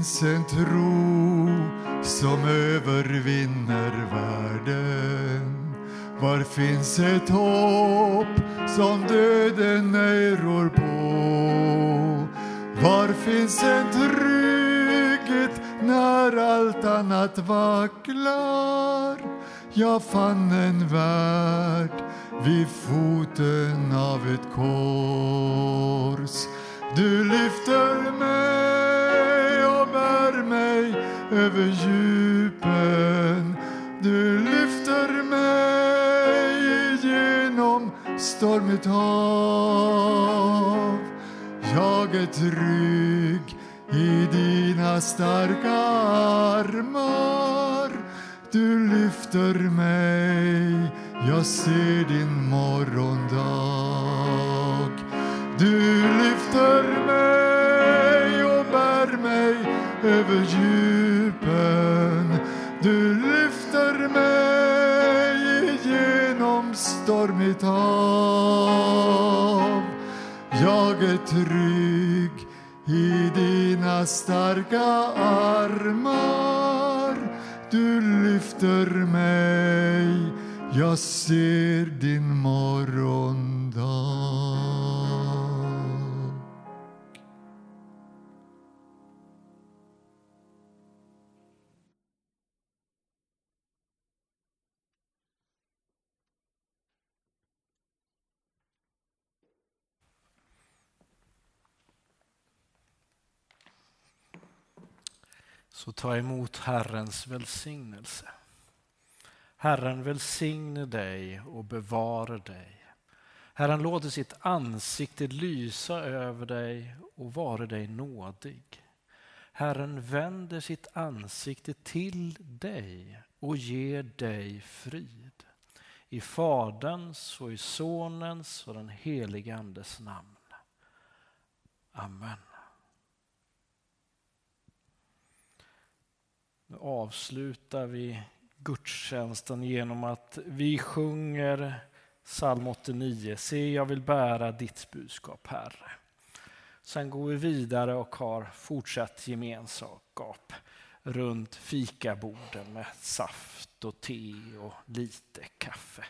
finns 0.00 0.22
en 0.22 0.44
tro 0.44 1.48
som 2.02 2.44
övervinner 2.44 3.90
världen? 4.12 5.74
Var 6.20 6.40
finns 6.42 6.98
ett 6.98 7.28
hopp 7.28 8.40
som 8.76 9.04
döden 9.08 9.94
ej 9.94 10.30
rår 10.30 10.68
på? 10.68 10.90
Var 12.82 13.08
finns 13.08 13.62
en 13.62 13.86
trygghet 13.92 15.60
när 15.82 16.36
allt 16.36 16.84
annat 16.84 17.38
vacklar? 17.38 19.18
Jag 19.72 20.02
fann 20.02 20.52
en 20.52 20.88
värld 20.88 22.04
vid 22.44 22.66
foten 22.68 23.92
av 23.92 24.28
ett 24.34 24.54
kors. 24.54 26.46
Du 26.96 27.24
lyfter 27.24 28.18
mig 28.18 28.79
mig 30.42 30.94
över 31.32 31.66
djupen. 31.66 33.56
Du 34.02 34.38
lyfter 34.38 35.22
mig 35.22 36.98
genom 37.02 37.90
stormigt 38.18 38.86
hav. 38.86 40.00
Jag 41.74 42.14
är 42.14 42.26
trygg 42.26 43.56
i 43.92 44.26
dina 44.32 45.00
starka 45.00 45.72
armar. 46.58 47.90
Du 48.52 48.88
lyfter 48.88 49.54
mig, 49.54 50.90
jag 51.28 51.46
ser 51.46 52.08
din 52.08 52.48
morgondag. 52.48 53.40
Du 55.58 56.02
lyfter 56.02 57.06
mig 57.06 57.49
över 60.04 60.44
djupen. 60.48 62.36
Du 62.82 63.14
lyfter 63.14 64.08
mig 64.08 65.78
genom 65.84 66.74
stormigt 66.74 67.62
hav. 67.62 69.00
Jag 70.62 71.02
är 71.02 71.26
trygg 71.26 72.46
i 72.86 73.30
dina 73.34 74.06
starka 74.06 74.84
armar. 75.24 76.20
Du 77.70 78.00
lyfter 78.00 78.86
mig, 79.06 80.32
jag 80.72 80.98
ser 80.98 81.86
din 82.00 82.36
morgon 82.36 83.59
Så 105.80 105.92
ta 105.92 106.16
emot 106.16 106.56
Herrens 106.56 107.26
välsignelse. 107.26 108.28
Herren 109.56 110.02
välsigne 110.02 110.86
dig 110.86 111.40
och 111.40 111.64
bevara 111.64 112.38
dig. 112.38 112.84
Herren 113.54 113.82
låter 113.82 114.08
sitt 114.08 114.34
ansikte 114.40 115.26
lysa 115.26 116.00
över 116.00 116.46
dig 116.46 116.96
och 117.14 117.34
vare 117.34 117.66
dig 117.66 117.88
nådig. 117.88 118.82
Herren 119.52 120.00
vänder 120.00 120.60
sitt 120.60 120.86
ansikte 120.92 121.74
till 121.74 122.36
dig 122.40 123.22
och 123.38 123.56
ger 123.56 124.02
dig 124.02 124.60
frid. 124.60 125.44
I 126.08 126.20
Faderns 126.20 127.40
och 127.40 127.52
i 127.52 127.58
Sonens 127.58 128.68
och 128.68 128.74
den 128.74 128.88
helige 128.88 129.56
Andes 129.56 130.00
namn. 130.00 130.36
Amen. 131.92 132.49
Nu 136.70 136.76
avslutar 136.80 137.86
vi 137.86 138.22
gudstjänsten 138.56 139.62
genom 139.62 140.04
att 140.04 140.38
vi 140.46 140.78
sjunger 140.78 141.74
psalm 142.24 142.66
89. 142.66 143.36
Se, 143.36 143.72
jag 143.72 143.84
vill 143.84 144.00
bära 144.00 144.52
ditt 144.52 144.90
budskap, 144.90 145.46
Herre. 145.46 145.90
Sen 146.82 147.10
går 147.10 147.28
vi 147.28 147.36
vidare 147.36 147.94
och 147.94 148.16
har 148.16 148.44
fortsatt 148.54 149.28
gemenskap 149.28 150.52
runt 151.02 151.54
fikaborden 151.54 152.72
med 152.72 152.86
saft 153.00 153.84
och 153.84 154.00
te 154.00 154.34
och 154.60 154.74
lite 154.86 155.44
kaffe. 155.58 156.04